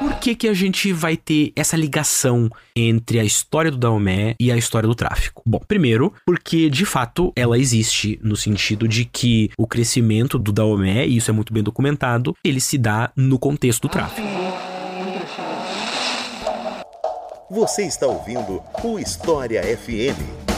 [0.00, 4.50] Por que, que a gente vai ter essa ligação entre a história do Daomé e
[4.50, 5.42] a história do tráfico?
[5.46, 11.06] Bom, primeiro, porque de fato ela existe no sentido de que o crescimento do Daomé,
[11.06, 14.26] e isso é muito bem documentado, ele se dá no contexto do tráfico.
[17.50, 20.49] Você está ouvindo o História FM.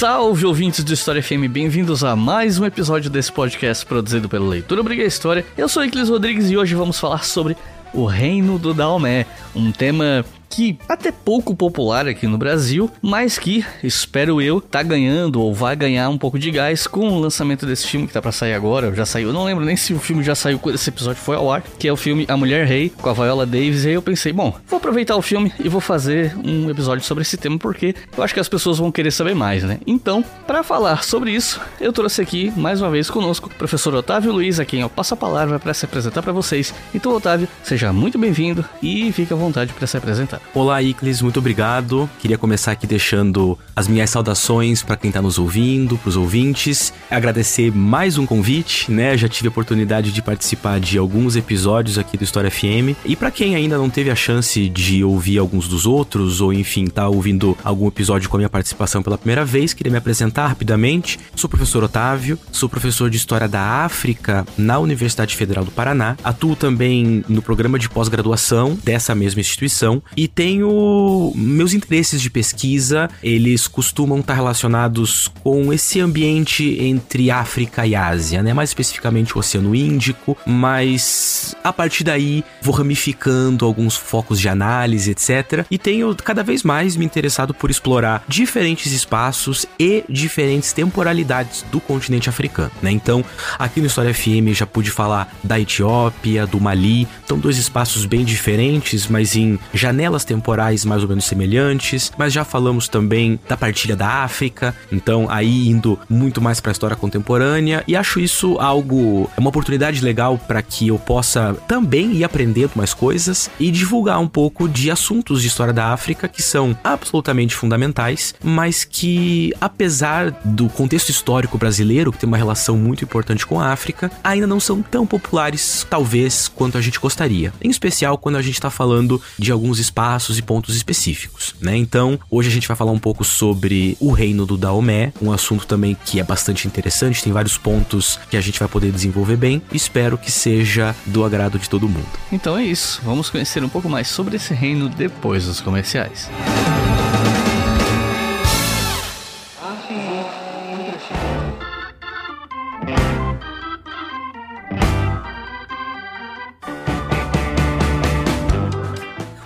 [0.00, 4.80] Salve ouvintes do História FM, bem-vindos a mais um episódio desse podcast produzido pelo Leitura
[4.80, 5.44] Obriga História.
[5.58, 7.54] Eu sou Iclis Rodrigues e hoje vamos falar sobre
[7.92, 13.64] o Reino do Daomé, um tema que até pouco popular aqui no Brasil, mas que,
[13.82, 17.86] espero eu, tá ganhando ou vai ganhar um pouco de gás com o lançamento desse
[17.86, 18.92] filme que tá para sair agora.
[18.94, 21.36] Já saiu, eu não lembro nem se o filme já saiu quando esse episódio foi
[21.36, 23.84] ao ar, que é o filme A Mulher Rei, com a Viola Davis.
[23.84, 27.22] E aí eu pensei, bom, vou aproveitar o filme e vou fazer um episódio sobre
[27.22, 29.78] esse tema porque eu acho que as pessoas vão querer saber mais, né?
[29.86, 34.32] Então, para falar sobre isso, eu trouxe aqui mais uma vez conosco o professor Otávio
[34.32, 36.74] Luiz, a quem eu passo a palavra para se apresentar para vocês.
[36.92, 40.39] Então, Otávio, seja muito bem-vindo e fique à vontade para se apresentar.
[40.52, 42.10] Olá, Iclis, muito obrigado.
[42.18, 46.92] Queria começar aqui deixando as minhas saudações para quem está nos ouvindo, para os ouvintes.
[47.08, 49.16] Agradecer mais um convite, né?
[49.16, 52.96] Já tive a oportunidade de participar de alguns episódios aqui do História FM.
[53.04, 56.86] E para quem ainda não teve a chance de ouvir alguns dos outros, ou enfim,
[56.86, 61.18] tá ouvindo algum episódio com a minha participação pela primeira vez, queria me apresentar rapidamente.
[61.36, 66.16] Sou o professor Otávio, sou professor de História da África na Universidade Federal do Paraná.
[66.24, 73.08] Atuo também no programa de pós-graduação dessa mesma instituição e tenho meus interesses de pesquisa,
[73.22, 78.52] eles costumam estar relacionados com esse ambiente entre África e Ásia, né?
[78.52, 85.10] Mais especificamente o Oceano Índico, mas a partir daí vou ramificando alguns focos de análise,
[85.10, 85.64] etc.
[85.70, 91.80] E tenho cada vez mais me interessado por explorar diferentes espaços e diferentes temporalidades do
[91.80, 92.90] continente africano, né?
[92.90, 93.24] Então,
[93.58, 98.24] aqui no História FM já pude falar da Etiópia, do Mali, são dois espaços bem
[98.24, 103.96] diferentes, mas em janelas temporais mais ou menos semelhantes, mas já falamos também da partilha
[103.96, 109.30] da África, então aí indo muito mais para a história contemporânea e acho isso algo
[109.36, 114.28] uma oportunidade legal para que eu possa também ir aprendendo mais coisas e divulgar um
[114.28, 120.68] pouco de assuntos de história da África que são absolutamente fundamentais, mas que apesar do
[120.68, 124.82] contexto histórico brasileiro que tem uma relação muito importante com a África, ainda não são
[124.82, 127.52] tão populares talvez quanto a gente gostaria.
[127.62, 131.76] Em especial quando a gente está falando de alguns espaços e pontos específicos, né?
[131.76, 135.66] Então, hoje a gente vai falar um pouco sobre o reino do Daomé, um assunto
[135.66, 139.62] também que é bastante interessante, tem vários pontos que a gente vai poder desenvolver bem.
[139.72, 142.08] Espero que seja do agrado de todo mundo.
[142.32, 146.28] Então é isso, vamos conhecer um pouco mais sobre esse reino depois dos comerciais.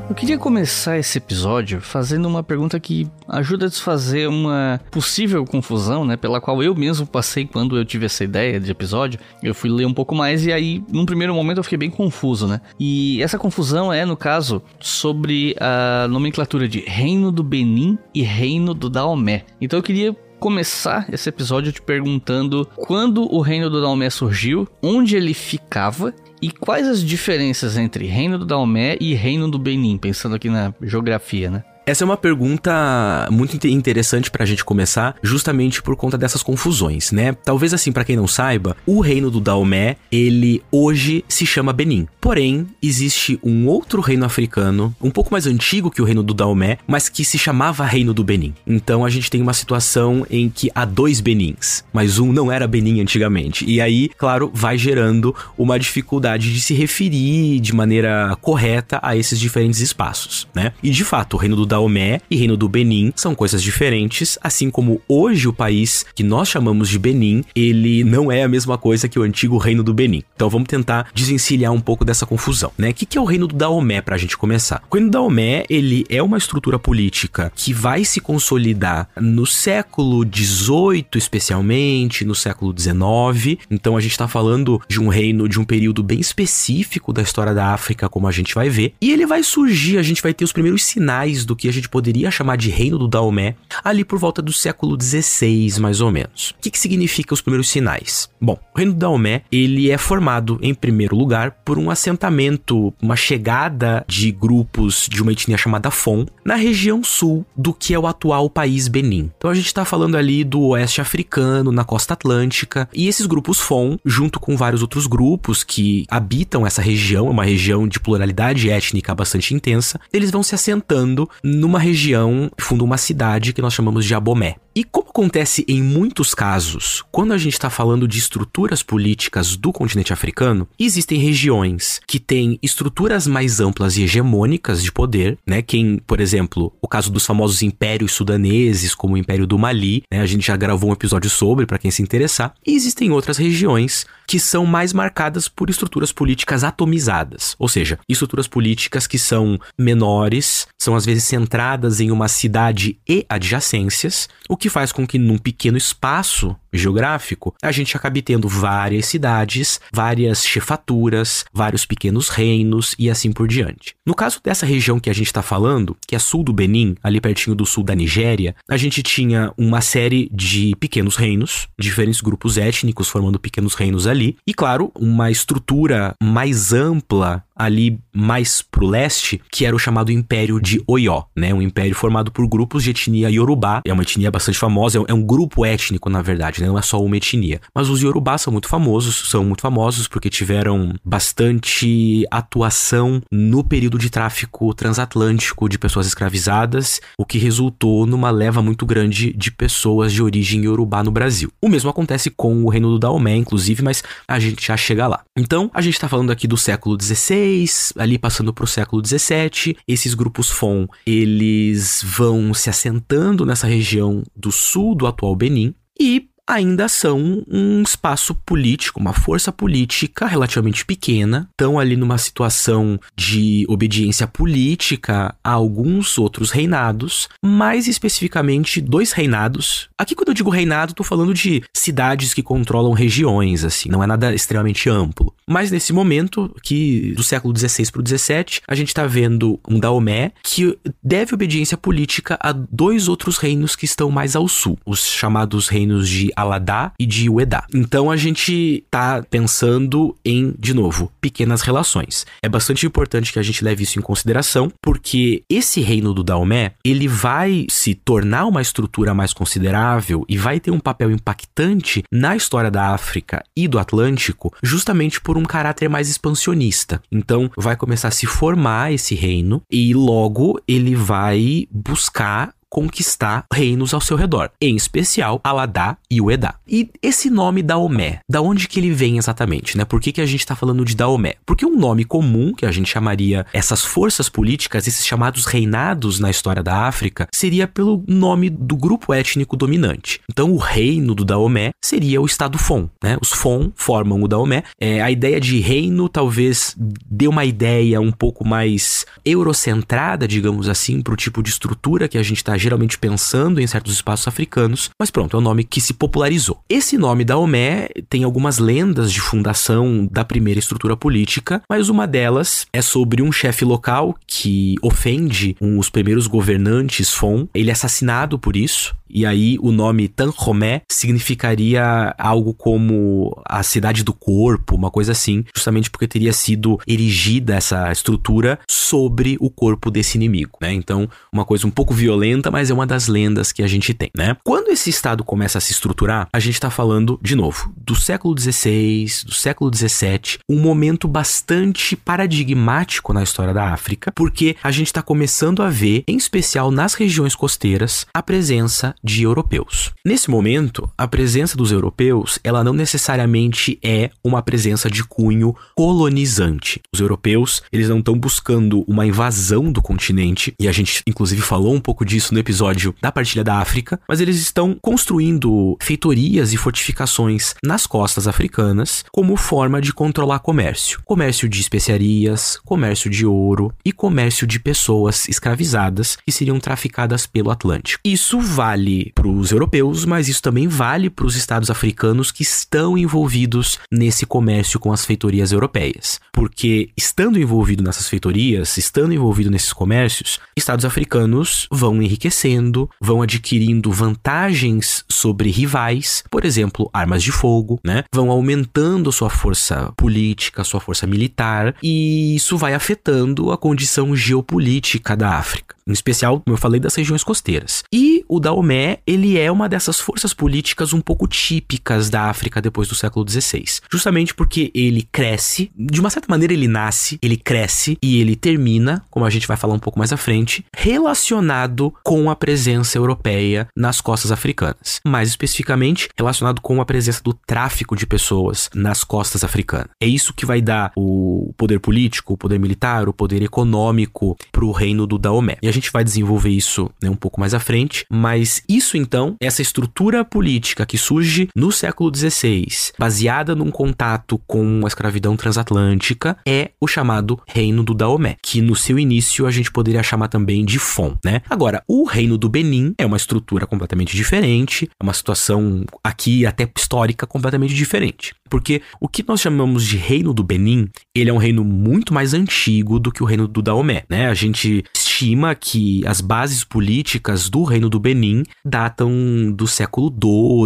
[0.08, 6.02] Eu queria começar esse episódio fazendo uma pergunta que ajuda a desfazer uma possível confusão,
[6.02, 6.16] né?
[6.16, 9.20] Pela qual eu mesmo passei quando eu tive essa ideia de episódio.
[9.42, 12.48] Eu fui ler um pouco mais e aí, num primeiro momento, eu fiquei bem confuso,
[12.48, 12.62] né?
[12.80, 18.72] E essa confusão é, no caso, sobre a nomenclatura de Reino do Benin e Reino
[18.72, 19.44] do Daomé.
[19.60, 25.16] Então eu queria começar esse episódio te perguntando quando o reino do Daomé surgiu, onde
[25.16, 30.36] ele ficava e quais as diferenças entre Reino do Daomé e Reino do Benin, pensando
[30.36, 31.64] aqui na geografia, né?
[31.88, 37.12] Essa é uma pergunta muito interessante para a gente começar, justamente por conta dessas confusões,
[37.12, 37.32] né?
[37.32, 42.06] Talvez assim, para quem não saiba, o reino do Daomé, ele hoje se chama Benin.
[42.20, 46.76] Porém, existe um outro reino africano, um pouco mais antigo que o reino do Daomé,
[46.86, 48.52] mas que se chamava Reino do Benin.
[48.66, 52.68] Então a gente tem uma situação em que há dois Benins, mas um não era
[52.68, 53.64] Benin antigamente.
[53.64, 59.40] E aí, claro, vai gerando uma dificuldade de se referir de maneira correta a esses
[59.40, 60.74] diferentes espaços, né?
[60.82, 64.36] E de fato, o reino do Daomé Daomé e Reino do Benin são coisas diferentes,
[64.42, 68.76] assim como hoje o país que nós chamamos de Benin, ele não é a mesma
[68.76, 70.24] coisa que o antigo Reino do Benin.
[70.34, 72.90] Então vamos tentar desencilhar um pouco dessa confusão, né?
[72.90, 74.82] O que é o Reino do Daomé para a gente começar?
[74.90, 80.26] O Reino do Daomé, ele é uma estrutura política que vai se consolidar no século
[80.26, 83.58] XVIII, especialmente, no século XIX.
[83.70, 87.54] Então a gente está falando de um reino, de um período bem específico da história
[87.54, 88.94] da África, como a gente vai ver.
[89.00, 91.88] E ele vai surgir, a gente vai ter os primeiros sinais do que a gente
[91.88, 96.50] poderia chamar de Reino do Daomé, ali por volta do século XVI, mais ou menos.
[96.50, 98.28] O que, que significa os primeiros sinais?
[98.40, 103.16] Bom, o Reino do Daomé, ele é formado, em primeiro lugar, por um assentamento, uma
[103.16, 108.06] chegada de grupos de uma etnia chamada Fon, na região sul do que é o
[108.06, 109.30] atual país Benin.
[109.36, 113.60] Então a gente está falando ali do oeste africano, na costa atlântica, e esses grupos
[113.60, 118.70] Fon, junto com vários outros grupos que habitam essa região, é uma região de pluralidade
[118.70, 124.04] étnica bastante intensa, eles vão se assentando numa região, fundam uma cidade que nós chamamos
[124.04, 124.56] de Abomé.
[124.74, 129.72] E como acontece em muitos casos, quando a gente está falando de estruturas políticas do
[129.72, 135.62] continente africano, existem regiões que têm estruturas mais amplas e hegemônicas de poder, né?
[135.62, 140.20] Quem, por exemplo, o caso dos famosos impérios sudaneses, como o Império do Mali, né?
[140.20, 142.54] A gente já gravou um episódio sobre para quem se interessar.
[142.64, 148.46] E existem outras regiões que são mais marcadas por estruturas políticas atomizadas, ou seja, estruturas
[148.46, 154.67] políticas que são menores, são às vezes centradas em uma cidade e adjacências, o que
[154.68, 161.44] faz com que num pequeno espaço geográfico a gente acabe tendo várias cidades, várias chefaturas,
[161.52, 163.94] vários pequenos reinos e assim por diante.
[164.06, 167.20] No caso dessa região que a gente está falando, que é sul do Benin, ali
[167.20, 172.56] pertinho do sul da Nigéria, a gente tinha uma série de pequenos reinos, diferentes grupos
[172.56, 174.36] étnicos formando pequenos reinos ali.
[174.46, 180.60] E claro, uma estrutura mais ampla ali mais pro leste, que era o chamado Império
[180.60, 181.52] de Oió, né?
[181.52, 183.82] Um império formado por grupos de etnia Yorubá.
[183.84, 186.67] É uma etnia bastante famosa, é um grupo étnico, na verdade, né?
[186.68, 187.62] Não é só uma etnia.
[187.74, 193.96] Mas os Yorubá são muito famosos, são muito famosos porque tiveram bastante atuação no período
[193.96, 200.12] de tráfico transatlântico de pessoas escravizadas, o que resultou numa leva muito grande de pessoas
[200.12, 201.50] de origem Yorubá no Brasil.
[201.58, 205.22] O mesmo acontece com o Reino do Daomé, inclusive, mas a gente já chega lá.
[205.34, 207.64] Então, a gente está falando aqui do século XVI,
[207.96, 214.22] ali passando para o século XVII, esses grupos Fon, eles vão se assentando nessa região
[214.36, 220.84] do sul do atual Benin e ainda são um espaço político, uma força política relativamente
[220.84, 229.12] pequena, estão ali numa situação de obediência política a alguns outros reinados, mais especificamente dois
[229.12, 229.90] reinados.
[229.98, 234.06] Aqui quando eu digo reinado, estou falando de cidades que controlam regiões, assim, não é
[234.06, 235.34] nada extremamente amplo.
[235.46, 239.78] Mas nesse momento, que do século XVI para o XVII, a gente está vendo um
[239.78, 245.06] Daomé que deve obediência política a dois outros reinos que estão mais ao sul, os
[245.06, 247.64] chamados reinos de Aladá e de Uedá.
[247.74, 252.26] Então a gente tá pensando em, de novo, pequenas relações.
[252.42, 256.72] É bastante importante que a gente leve isso em consideração, porque esse reino do Daomé,
[256.84, 262.36] ele vai se tornar uma estrutura mais considerável e vai ter um papel impactante na
[262.36, 267.02] história da África e do Atlântico, justamente por um caráter mais expansionista.
[267.10, 273.94] Então vai começar a se formar esse reino e logo ele vai buscar conquistar reinos
[273.94, 276.54] ao seu redor, em especial Aladá e o Edá.
[276.66, 279.84] E esse nome Daomé, da onde que ele vem exatamente, né?
[279.84, 281.34] Por que, que a gente está falando de Daomé?
[281.46, 286.30] Porque um nome comum que a gente chamaria essas forças políticas, esses chamados reinados na
[286.30, 290.20] história da África, seria pelo nome do grupo étnico dominante.
[290.30, 293.16] Então, o reino do Daomé seria o estado Fon, né?
[293.20, 294.64] Os Fon formam o Daomé.
[294.80, 301.00] É, a ideia de reino talvez dê uma ideia um pouco mais eurocentrada, digamos assim,
[301.00, 304.90] para o tipo de estrutura que a gente está geralmente pensando em certos espaços africanos,
[304.98, 306.60] mas pronto, é um nome que se popularizou.
[306.68, 312.06] Esse nome da Omé tem algumas lendas de fundação da primeira estrutura política, mas uma
[312.06, 317.46] delas é sobre um chefe local que ofende um, os primeiros governantes Fon.
[317.54, 324.02] Ele é assassinado por isso, e aí o nome Tanhomé significaria algo como a cidade
[324.02, 329.90] do corpo, uma coisa assim, justamente porque teria sido erigida essa estrutura sobre o corpo
[329.90, 330.72] desse inimigo, né?
[330.72, 334.10] Então, uma coisa um pouco violenta, mas é uma das lendas que a gente tem,
[334.16, 334.36] né?
[334.44, 338.38] Quando esse estado começa a se estruturar, a gente está falando, de novo, do século
[338.38, 344.86] XVI, do século XVII, um momento bastante paradigmático na história da África, porque a gente
[344.86, 349.92] está começando a ver, em especial nas regiões costeiras, a presença de europeus.
[350.04, 356.80] Nesse momento, a presença dos europeus, ela não necessariamente é uma presença de cunho colonizante.
[356.92, 361.74] Os europeus, eles não estão buscando uma invasão do continente, e a gente inclusive falou
[361.74, 366.56] um pouco disso no episódio da partilha da África, mas eles estão construindo feitorias e
[366.56, 371.00] fortificações nas costas africanas como forma de controlar comércio.
[371.04, 377.50] Comércio de especiarias, comércio de ouro e comércio de pessoas escravizadas que seriam traficadas pelo
[377.50, 378.00] Atlântico.
[378.04, 382.96] Isso vale para os europeus, mas isso também vale para os estados africanos que estão
[382.96, 386.20] envolvidos nesse comércio com as feitorias europeias.
[386.32, 393.90] Porque estando envolvido nessas feitorias, estando envolvido nesses comércios, estados africanos vão enriquecendo, vão adquirindo
[393.90, 398.04] vantagens sobre rivais, por exemplo, armas de fogo, né?
[398.12, 405.16] Vão aumentando sua força política, sua força militar, e isso vai afetando a condição geopolítica
[405.16, 407.82] da África em especial, como eu falei, das regiões costeiras.
[407.92, 412.88] E o Daomé, ele é uma dessas forças políticas um pouco típicas da África depois
[412.88, 417.96] do século XVI, justamente porque ele cresce, de uma certa maneira ele nasce, ele cresce
[418.02, 422.30] e ele termina, como a gente vai falar um pouco mais à frente, relacionado com
[422.30, 425.00] a presença europeia nas costas africanas.
[425.06, 429.88] Mais especificamente, relacionado com a presença do tráfico de pessoas nas costas africanas.
[430.00, 434.64] É isso que vai dar o poder político, o poder militar, o poder econômico para
[434.64, 435.56] o reino do Daomé.
[435.62, 439.36] E a gente vai desenvolver isso né, um pouco mais à frente, mas isso então,
[439.40, 442.66] essa estrutura política que surge no século XVI,
[442.98, 448.74] baseada num contato com a escravidão transatlântica, é o chamado Reino do Daomé, que no
[448.74, 451.42] seu início a gente poderia chamar também de Fon, né?
[451.48, 456.68] Agora, o Reino do Benin é uma estrutura completamente diferente, é uma situação aqui até
[456.76, 458.34] histórica completamente diferente.
[458.48, 462.34] Porque o que nós chamamos de Reino do Benin, ele é um reino muito mais
[462.34, 464.28] antigo do que o Reino do Daomé, né?
[464.28, 464.84] A gente
[465.18, 470.14] estima que as bases políticas do Reino do Benin datam do século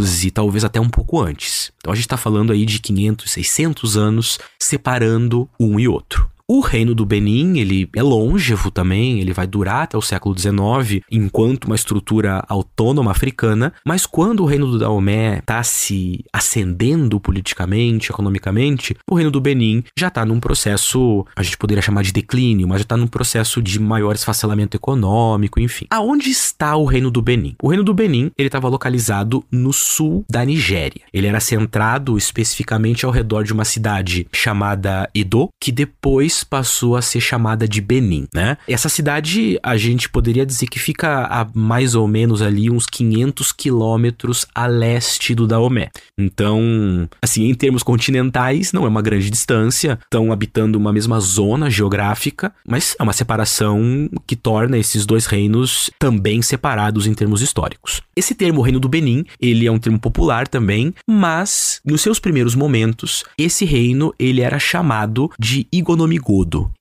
[0.04, 1.72] XII, talvez até um pouco antes.
[1.78, 6.30] Então a gente está falando aí de 500, 600 anos separando um e outro.
[6.54, 11.02] O reino do Benin, ele é longevo também, ele vai durar até o século XIX,
[11.10, 18.10] enquanto uma estrutura autônoma africana, mas quando o reino do Daomé está se ascendendo politicamente,
[18.10, 22.68] economicamente, o reino do Benin já está num processo, a gente poderia chamar de declínio,
[22.68, 25.86] mas já está num processo de maior esfacelamento econômico, enfim.
[25.88, 27.56] Aonde está o reino do Benin?
[27.62, 31.00] O reino do Benin, ele estava localizado no sul da Nigéria.
[31.14, 37.02] Ele era centrado especificamente ao redor de uma cidade chamada Edo, que depois passou a
[37.02, 38.56] ser chamada de Benin, né?
[38.68, 43.52] Essa cidade a gente poderia dizer que fica a mais ou menos ali uns 500
[43.52, 45.90] quilômetros a leste do Daomé.
[46.18, 51.70] Então, assim, em termos continentais, não é uma grande distância, estão habitando uma mesma zona
[51.70, 58.00] geográfica, mas é uma separação que torna esses dois reinos também separados em termos históricos.
[58.16, 62.54] Esse termo Reino do Benin, ele é um termo popular também, mas nos seus primeiros
[62.54, 66.31] momentos, esse reino ele era chamado de Igonomigo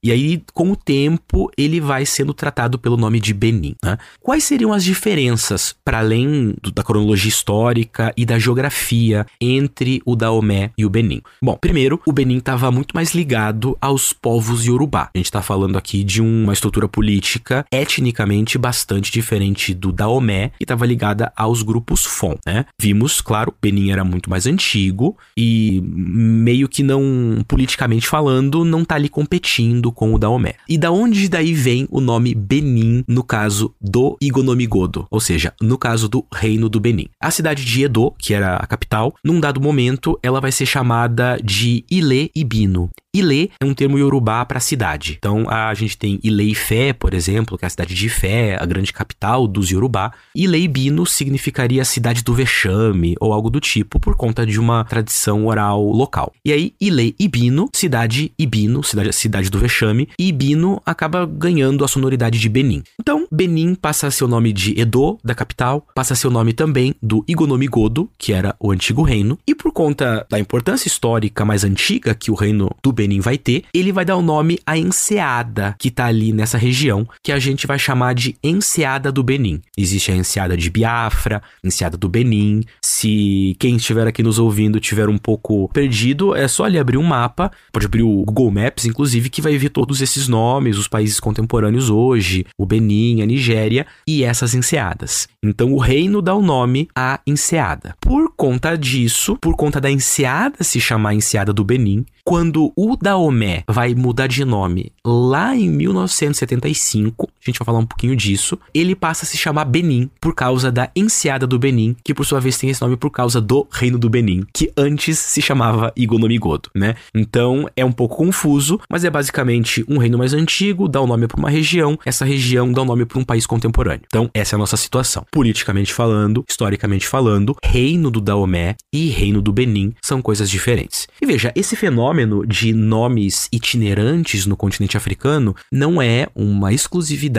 [0.03, 3.75] E aí, com o tempo, ele vai sendo tratado pelo nome de Benin.
[3.83, 3.97] Né?
[4.21, 10.15] Quais seriam as diferenças, para além do, da cronologia histórica e da geografia, entre o
[10.15, 11.21] Daomé e o Benin?
[11.43, 15.09] Bom, primeiro, o Benin estava muito mais ligado aos povos Yorubá.
[15.13, 20.63] A gente está falando aqui de uma estrutura política etnicamente bastante diferente do Daomé e
[20.63, 22.37] estava ligada aos grupos Fon.
[22.45, 22.65] Né?
[22.79, 28.95] Vimos, claro, Benin era muito mais antigo e meio que não, politicamente falando, não está
[28.95, 30.55] ali competindo competindo com o Daomé.
[30.67, 35.77] E da onde daí vem o nome Benin no caso do Igonomigodo, ou seja, no
[35.77, 37.07] caso do Reino do Benin.
[37.17, 41.37] A cidade de Edo, que era a capital, num dado momento ela vai ser chamada
[41.41, 42.89] de Ile Ibino.
[43.13, 45.17] Ile é um termo iorubá para cidade.
[45.17, 48.65] Então a gente tem Ile Ifé, por exemplo, que é a cidade de Ifé, a
[48.65, 50.13] grande capital dos iorubá.
[50.33, 55.45] Ile Ibino significaria cidade do vexame ou algo do tipo por conta de uma tradição
[55.45, 56.31] oral local.
[56.45, 61.89] E aí Ile Ibino, cidade Ibino, cidade, cidade do vexame, e Ibino acaba ganhando a
[61.89, 62.81] sonoridade de Benin.
[62.97, 66.31] Então Benin passa a ser o nome de Edo, da capital, passa a ser o
[66.31, 71.43] nome também do Igonomigodo, que era o antigo reino, e por conta da importância histórica
[71.43, 74.77] mais antiga que o reino do Benin vai ter, ele vai dar o nome à
[74.77, 79.59] enseada que tá ali nessa região, que a gente vai chamar de enseada do Benin.
[79.75, 82.63] Existe a enseada de Biafra, enseada do Benin.
[82.79, 87.03] Se quem estiver aqui nos ouvindo tiver um pouco perdido, é só ali abrir um
[87.03, 91.19] mapa, pode abrir o Google Maps, inclusive, que vai ver todos esses nomes, os países
[91.19, 95.27] contemporâneos hoje, o Benin, a Nigéria e essas enseadas.
[95.43, 97.95] Então o reino dá o nome à enseada.
[97.99, 103.63] Por conta disso, por conta da enseada se chamar enseada do Benin, quando o Daomé
[103.67, 108.57] vai mudar de nome lá em 1975, a gente vai falar um pouquinho disso.
[108.73, 112.39] Ele passa a se chamar Benin por causa da enseada do Benin, que por sua
[112.39, 116.69] vez tem esse nome por causa do Reino do Benin, que antes se chamava Igonomigodo,
[116.75, 116.95] né?
[117.13, 121.07] Então é um pouco confuso, mas é basicamente um reino mais antigo, dá o um
[121.07, 124.03] nome para uma região, essa região dá o um nome para um país contemporâneo.
[124.05, 125.25] Então essa é a nossa situação.
[125.31, 131.07] Politicamente falando, historicamente falando, Reino do Daomé e Reino do Benin são coisas diferentes.
[131.21, 137.30] E veja, esse fenômeno de nomes itinerantes no continente africano não é uma exclusividade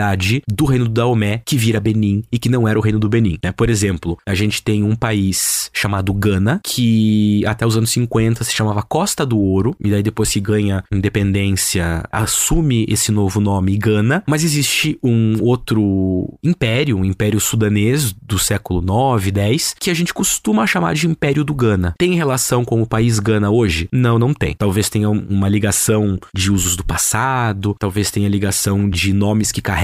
[0.47, 3.37] do Reino do Daomé que vira Benin e que não era o Reino do Benin.
[3.43, 3.51] Né?
[3.51, 8.53] Por exemplo, a gente tem um país chamado Gana, que até os anos 50 se
[8.53, 14.23] chamava Costa do Ouro, e daí depois que ganha independência, assume esse novo nome Gana,
[14.27, 20.13] mas existe um outro império, um império sudanês do século 9, 10, que a gente
[20.13, 21.93] costuma chamar de Império do Gana.
[21.97, 23.87] Tem relação com o país Gana hoje?
[23.91, 24.55] Não, não tem.
[24.55, 29.82] Talvez tenha uma ligação de usos do passado, talvez tenha ligação de nomes que carregam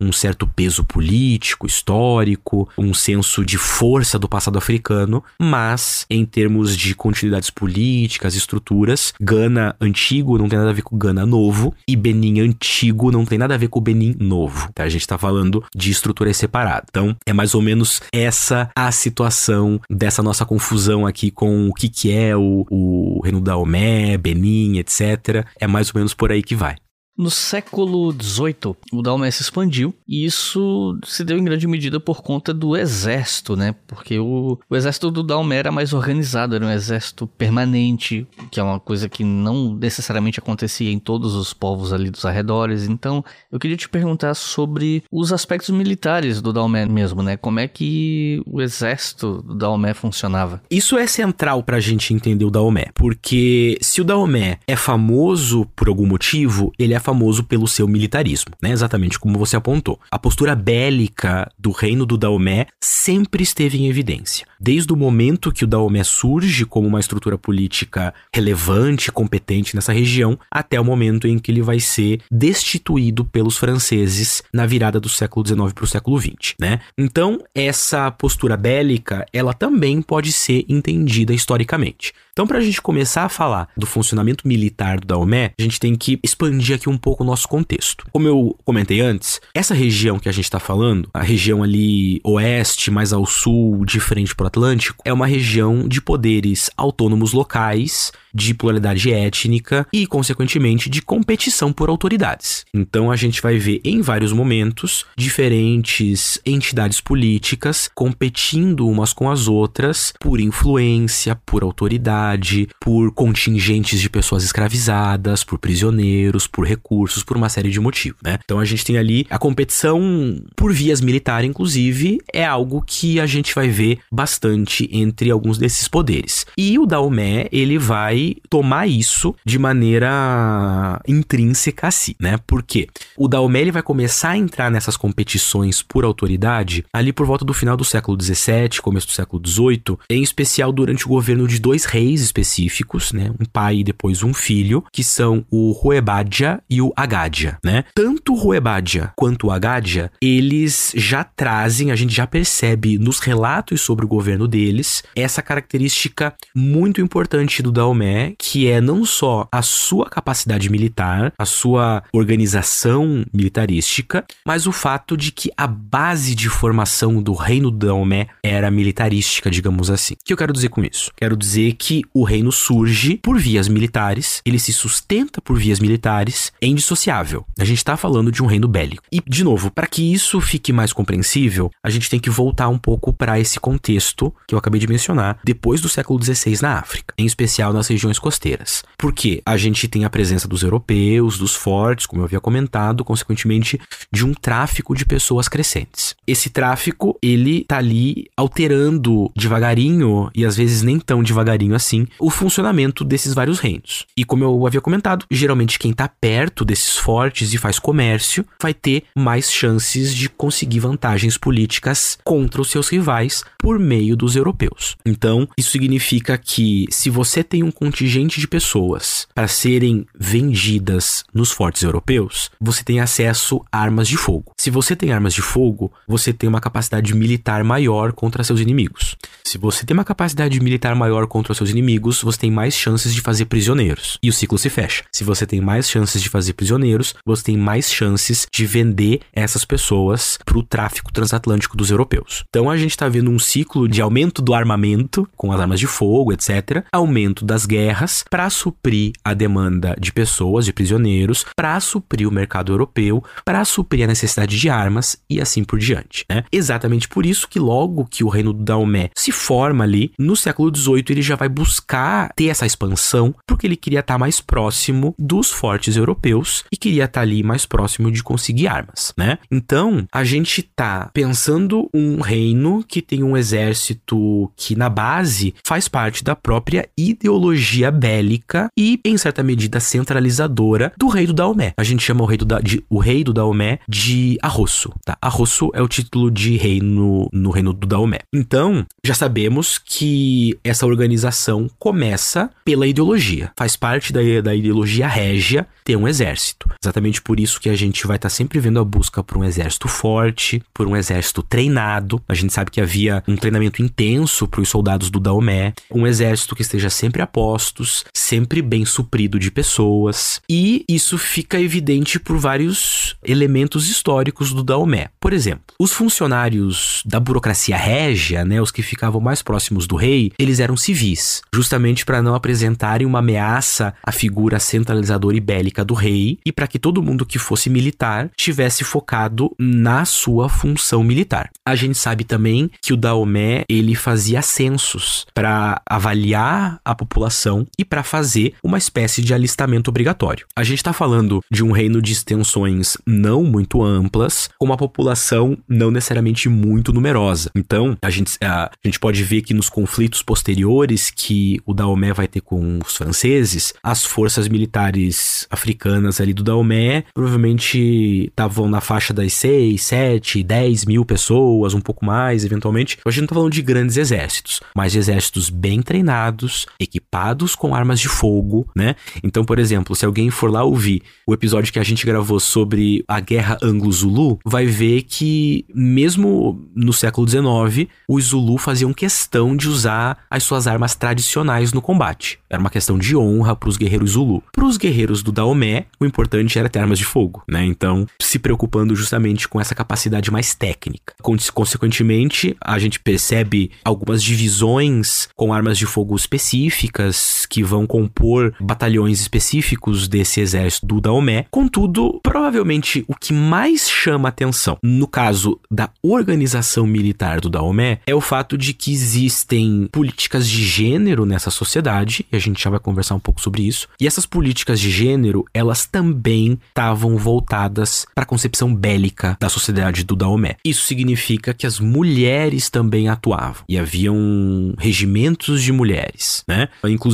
[0.00, 6.76] um certo peso político, histórico, um senso de força do passado africano, mas em termos
[6.76, 11.96] de continuidades políticas, estruturas, Gana antigo não tem nada a ver com Gana novo e
[11.96, 14.70] Benin antigo não tem nada a ver com Benin novo.
[14.72, 14.84] Tá?
[14.84, 16.86] A gente está falando de estruturas separadas.
[16.88, 21.88] Então, é mais ou menos essa a situação dessa nossa confusão aqui com o que,
[21.88, 25.44] que é o, o Reino da Omé, Benin, etc.
[25.58, 26.76] É mais ou menos por aí que vai.
[27.20, 32.22] No século XVIII, o Daomé se expandiu e isso se deu em grande medida por
[32.22, 33.74] conta do exército, né?
[33.86, 38.62] Porque o, o exército do Daomé era mais organizado, era um exército permanente, que é
[38.62, 42.88] uma coisa que não necessariamente acontecia em todos os povos ali dos arredores.
[42.88, 47.36] Então, eu queria te perguntar sobre os aspectos militares do Daomé mesmo, né?
[47.36, 50.62] Como é que o exército do Daomé funcionava?
[50.70, 55.86] Isso é central pra gente entender o Daomé, porque se o Daomé é famoso por
[55.86, 58.70] algum motivo, ele é famoso famoso pelo seu militarismo, né?
[58.70, 59.98] Exatamente como você apontou.
[60.10, 64.46] A postura bélica do reino do Daomé sempre esteve em evidência.
[64.60, 70.38] Desde o momento que o Daomé surge como uma estrutura política relevante, competente nessa região,
[70.50, 75.46] até o momento em que ele vai ser destituído pelos franceses na virada do século
[75.46, 76.80] XIX para o século XX, né?
[76.98, 82.12] Então, essa postura bélica, ela também pode ser entendida historicamente.
[82.32, 85.94] Então, para a gente começar a falar do funcionamento militar do Daomé, a gente tem
[85.94, 88.06] que expandir aqui um pouco o nosso contexto.
[88.12, 92.90] Como eu comentei antes, essa região que a gente está falando, a região ali oeste,
[92.90, 98.54] mais ao sul, de frente para Atlântico, é uma região de poderes autônomos locais, de
[98.54, 102.64] pluralidade étnica e, consequentemente, de competição por autoridades.
[102.74, 109.48] Então, a gente vai ver em vários momentos diferentes entidades políticas competindo umas com as
[109.48, 117.36] outras por influência, por autoridade, por contingentes de pessoas escravizadas, por prisioneiros, por recursos, por
[117.36, 118.38] uma série de motivos, né?
[118.44, 123.26] Então a gente tem ali a competição por vias militares, inclusive, é algo que a
[123.26, 126.46] gente vai ver bastante entre alguns desses poderes.
[126.56, 132.38] E o Daomé, ele vai tomar isso de maneira intrínseca a si, né?
[132.46, 137.44] Porque o Daomé ele vai começar a entrar nessas competições por autoridade ali por volta
[137.44, 141.58] do final do século XVII, começo do século XVIII, em especial durante o governo de
[141.58, 143.30] dois reis específicos, né?
[143.40, 147.84] Um pai e depois um filho, que são o Ruebadia e o Agadia, né?
[147.94, 153.80] Tanto o Ruebadia quanto o Agadia, eles já trazem, a gente já percebe nos relatos
[153.80, 157.72] sobre o governo deles, essa característica muito importante do
[158.10, 164.72] Daomé, que é não só a sua capacidade militar, a sua organização militarística, mas o
[164.72, 170.14] fato de que a base de formação do reino Daomé era militarística, digamos assim.
[170.14, 171.10] O que eu quero dizer com isso?
[171.16, 176.52] Quero dizer que o reino surge por vias militares, ele se sustenta por vias militares,
[176.60, 177.46] é indissociável.
[177.58, 179.02] A gente está falando de um reino bélico.
[179.12, 182.78] E, de novo, para que isso fique mais compreensível, a gente tem que voltar um
[182.78, 187.14] pouco para esse contexto que eu acabei de mencionar, depois do século XVI na África,
[187.16, 188.82] em especial nas regiões costeiras.
[188.98, 193.80] Porque a gente tem a presença dos europeus, dos fortes, como eu havia comentado, consequentemente
[194.12, 196.14] de um tráfico de pessoas crescentes.
[196.26, 202.30] Esse tráfico, ele tá ali alterando devagarinho e às vezes nem tão devagarinho assim o
[202.30, 204.06] funcionamento desses vários reinos.
[204.16, 208.74] E como eu havia comentado, geralmente quem tá perto desses fortes e faz comércio vai
[208.74, 214.96] ter mais chances de conseguir vantagens políticas contra os seus rivais por meio dos europeus.
[215.04, 221.50] Então, isso significa que se você tem um contingente de pessoas para serem vendidas nos
[221.50, 224.52] fortes europeus, você tem acesso a armas de fogo.
[224.56, 229.16] Se você tem armas de fogo, você tem uma capacidade militar maior contra seus inimigos.
[229.44, 233.20] Se você tem uma capacidade militar maior contra seus inimigos, você tem mais chances de
[233.20, 234.18] fazer prisioneiros.
[234.22, 235.02] E o ciclo se fecha.
[235.10, 239.64] Se você tem mais chances de fazer prisioneiros, você tem mais chances de vender essas
[239.64, 242.44] pessoas para o tráfico transatlântico dos europeus.
[242.48, 245.88] Então a gente está vendo um ciclo de aumento do armamento com as armas de
[245.88, 247.79] fogo, etc., aumento das guerras
[248.28, 254.04] para suprir a demanda de pessoas, de prisioneiros, para suprir o mercado europeu, para suprir
[254.04, 256.24] a necessidade de armas e assim por diante.
[256.28, 256.44] Né?
[256.52, 260.74] Exatamente por isso que logo que o reino do Daomé se forma ali, no século
[260.74, 265.14] XVIII ele já vai buscar ter essa expansão, porque ele queria estar tá mais próximo
[265.18, 269.38] dos fortes europeus e queria estar tá ali mais próximo de conseguir armas, né?
[269.50, 275.88] Então, a gente tá pensando um reino que tem um exército que na base faz
[275.88, 281.72] parte da própria ideologia bélica e em certa medida centralizadora do rei do Daomé.
[281.76, 285.16] A gente chama o rei do, da, de, o rei do Daomé de Arrosso, tá?
[285.20, 288.20] Arrosso é o título de rei no, no reino do Daomé.
[288.32, 293.52] Então, já sabemos que essa organização começa pela ideologia.
[293.56, 296.68] Faz parte da, da ideologia régia ter um exército.
[296.82, 299.44] Exatamente por isso que a gente vai estar tá sempre vendo a busca por um
[299.44, 302.22] exército forte, por um exército treinado.
[302.28, 306.54] A gente sabe que havia um treinamento intenso para os soldados do Daomé, um exército
[306.54, 307.26] que esteja sempre a
[307.60, 310.40] postos, sempre bem suprido de pessoas.
[310.48, 315.08] E isso fica evidente por vários elementos históricos do Daomé.
[315.20, 320.32] Por exemplo, os funcionários da burocracia régia, né, os que ficavam mais próximos do rei,
[320.38, 325.92] eles eram civis, justamente para não apresentarem uma ameaça à figura centralizadora e bélica do
[325.92, 331.50] rei e para que todo mundo que fosse militar tivesse focado na sua função militar.
[331.66, 337.84] A gente sabe também que o Daomé ele fazia censos para avaliar a população e
[337.84, 340.46] para fazer uma espécie de alistamento obrigatório.
[340.54, 345.56] A gente está falando de um reino de extensões não muito amplas, com uma população
[345.68, 347.50] não necessariamente muito numerosa.
[347.54, 352.12] Então, a gente, a, a gente pode ver que nos conflitos posteriores que o Daomé
[352.12, 358.80] vai ter com os franceses, as forças militares africanas ali do Daomé provavelmente estavam na
[358.80, 362.98] faixa das 6, 7, 10 mil pessoas, um pouco mais, eventualmente.
[363.04, 368.00] A gente não tá falando de grandes exércitos, mas exércitos bem treinados, equipados com armas
[368.00, 368.94] de fogo, né?
[369.22, 373.04] Então, por exemplo, se alguém for lá ouvir o episódio que a gente gravou sobre
[373.06, 379.68] a guerra anglo-zulu, vai ver que mesmo no século XIX, os Zulu faziam questão de
[379.68, 382.38] usar as suas armas tradicionais no combate.
[382.48, 384.42] Era uma questão de honra para os guerreiros Zulu.
[384.52, 387.64] Para os guerreiros do Daomé, o importante era ter armas de fogo, né?
[387.64, 391.14] Então, se preocupando justamente com essa capacidade mais técnica.
[391.22, 397.16] Consequentemente, a gente percebe algumas divisões com armas de fogo específicas
[397.48, 401.46] que vão compor batalhões específicos desse exército do Daomé.
[401.50, 408.14] Contudo, provavelmente o que mais chama atenção no caso da organização militar do Daomé é
[408.14, 412.78] o fato de que existem políticas de gênero nessa sociedade, e a gente já vai
[412.78, 413.88] conversar um pouco sobre isso.
[414.00, 420.04] E essas políticas de gênero, elas também estavam voltadas para a concepção bélica da sociedade
[420.04, 420.56] do Daomé.
[420.64, 426.68] Isso significa que as mulheres também atuavam e haviam regimentos de mulheres, né?
[426.84, 427.09] Inclusive,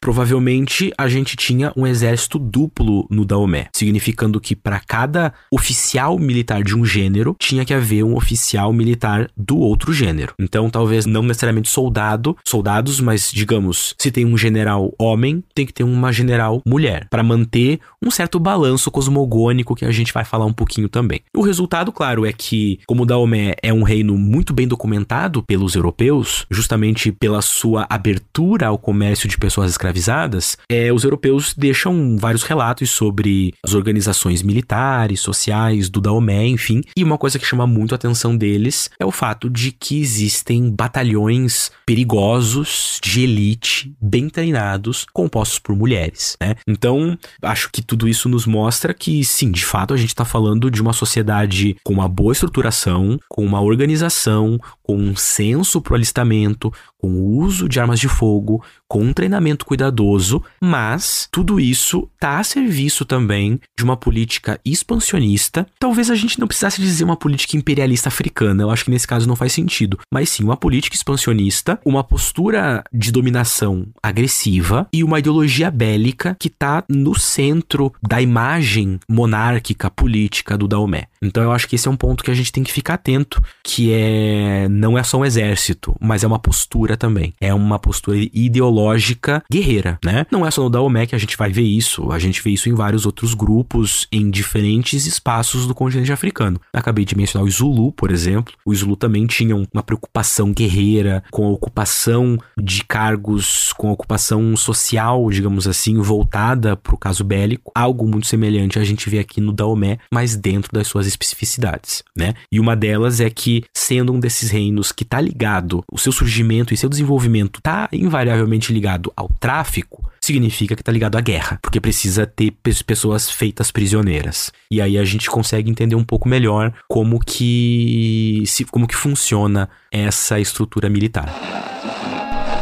[0.00, 6.62] provavelmente a gente tinha um exército duplo no Daomé, significando que para cada oficial militar
[6.62, 10.34] de um gênero tinha que haver um oficial militar do outro gênero.
[10.38, 15.72] Então, talvez não necessariamente soldado, soldados, mas digamos, se tem um general homem, tem que
[15.72, 20.46] ter uma general mulher, para manter um certo balanço cosmogônico que a gente vai falar
[20.46, 21.20] um pouquinho também.
[21.34, 26.46] O resultado, claro, é que, como Daomé é um reino muito bem documentado pelos europeus,
[26.50, 32.90] justamente pela sua abertura ao comércio de pessoas escravizadas, é, os europeus deixam vários relatos
[32.90, 37.96] sobre as organizações militares, sociais do Daomé, enfim, e uma coisa que chama muito a
[37.96, 45.58] atenção deles é o fato de que existem batalhões perigosos de elite, bem treinados, compostos
[45.58, 46.56] por mulheres, né?
[46.66, 50.70] Então, acho que tudo isso nos mostra que, sim, de fato, a gente está falando
[50.70, 56.72] de uma sociedade com uma boa estruturação, com uma organização, com um senso pro alistamento,
[56.98, 62.38] com o uso de armas de fogo, com um treinamento cuidadoso, mas tudo isso está
[62.38, 65.66] a serviço também de uma política expansionista.
[65.78, 69.28] Talvez a gente não precisasse dizer uma política imperialista africana, eu acho que nesse caso
[69.28, 75.18] não faz sentido, mas sim uma política expansionista, uma postura de dominação agressiva e uma
[75.18, 81.08] ideologia bélica que está no centro da imagem monárquica política do Daomé.
[81.20, 83.42] Então eu acho que esse é um ponto que a gente tem que ficar atento,
[83.64, 87.32] que é não é só um exército, mas é uma postura também.
[87.40, 90.26] É uma postura ideológica guerreira, né?
[90.30, 92.68] Não é só no Daomé que a gente vai ver isso, a gente vê isso
[92.68, 96.60] em vários outros grupos, em diferentes espaços do continente africano.
[96.72, 98.52] Acabei de mencionar o Zulu, por exemplo.
[98.64, 104.54] O Zulu também tinha uma preocupação guerreira com a ocupação de cargos, com a ocupação
[104.56, 107.72] social, digamos assim, voltada para o caso bélico.
[107.74, 112.34] Algo muito semelhante a gente vê aqui no Daomé, mas dentro das suas especificidades, né?
[112.50, 116.74] E uma delas é que, sendo um desses reinos que está ligado, o seu surgimento
[116.76, 121.80] e seu desenvolvimento está invariavelmente ligado ao tráfico, significa que está ligado à guerra, porque
[121.80, 122.52] precisa ter
[122.84, 124.52] pessoas feitas prisioneiras.
[124.70, 129.70] E aí a gente consegue entender um pouco melhor como que se, como que funciona
[129.90, 131.28] essa estrutura militar.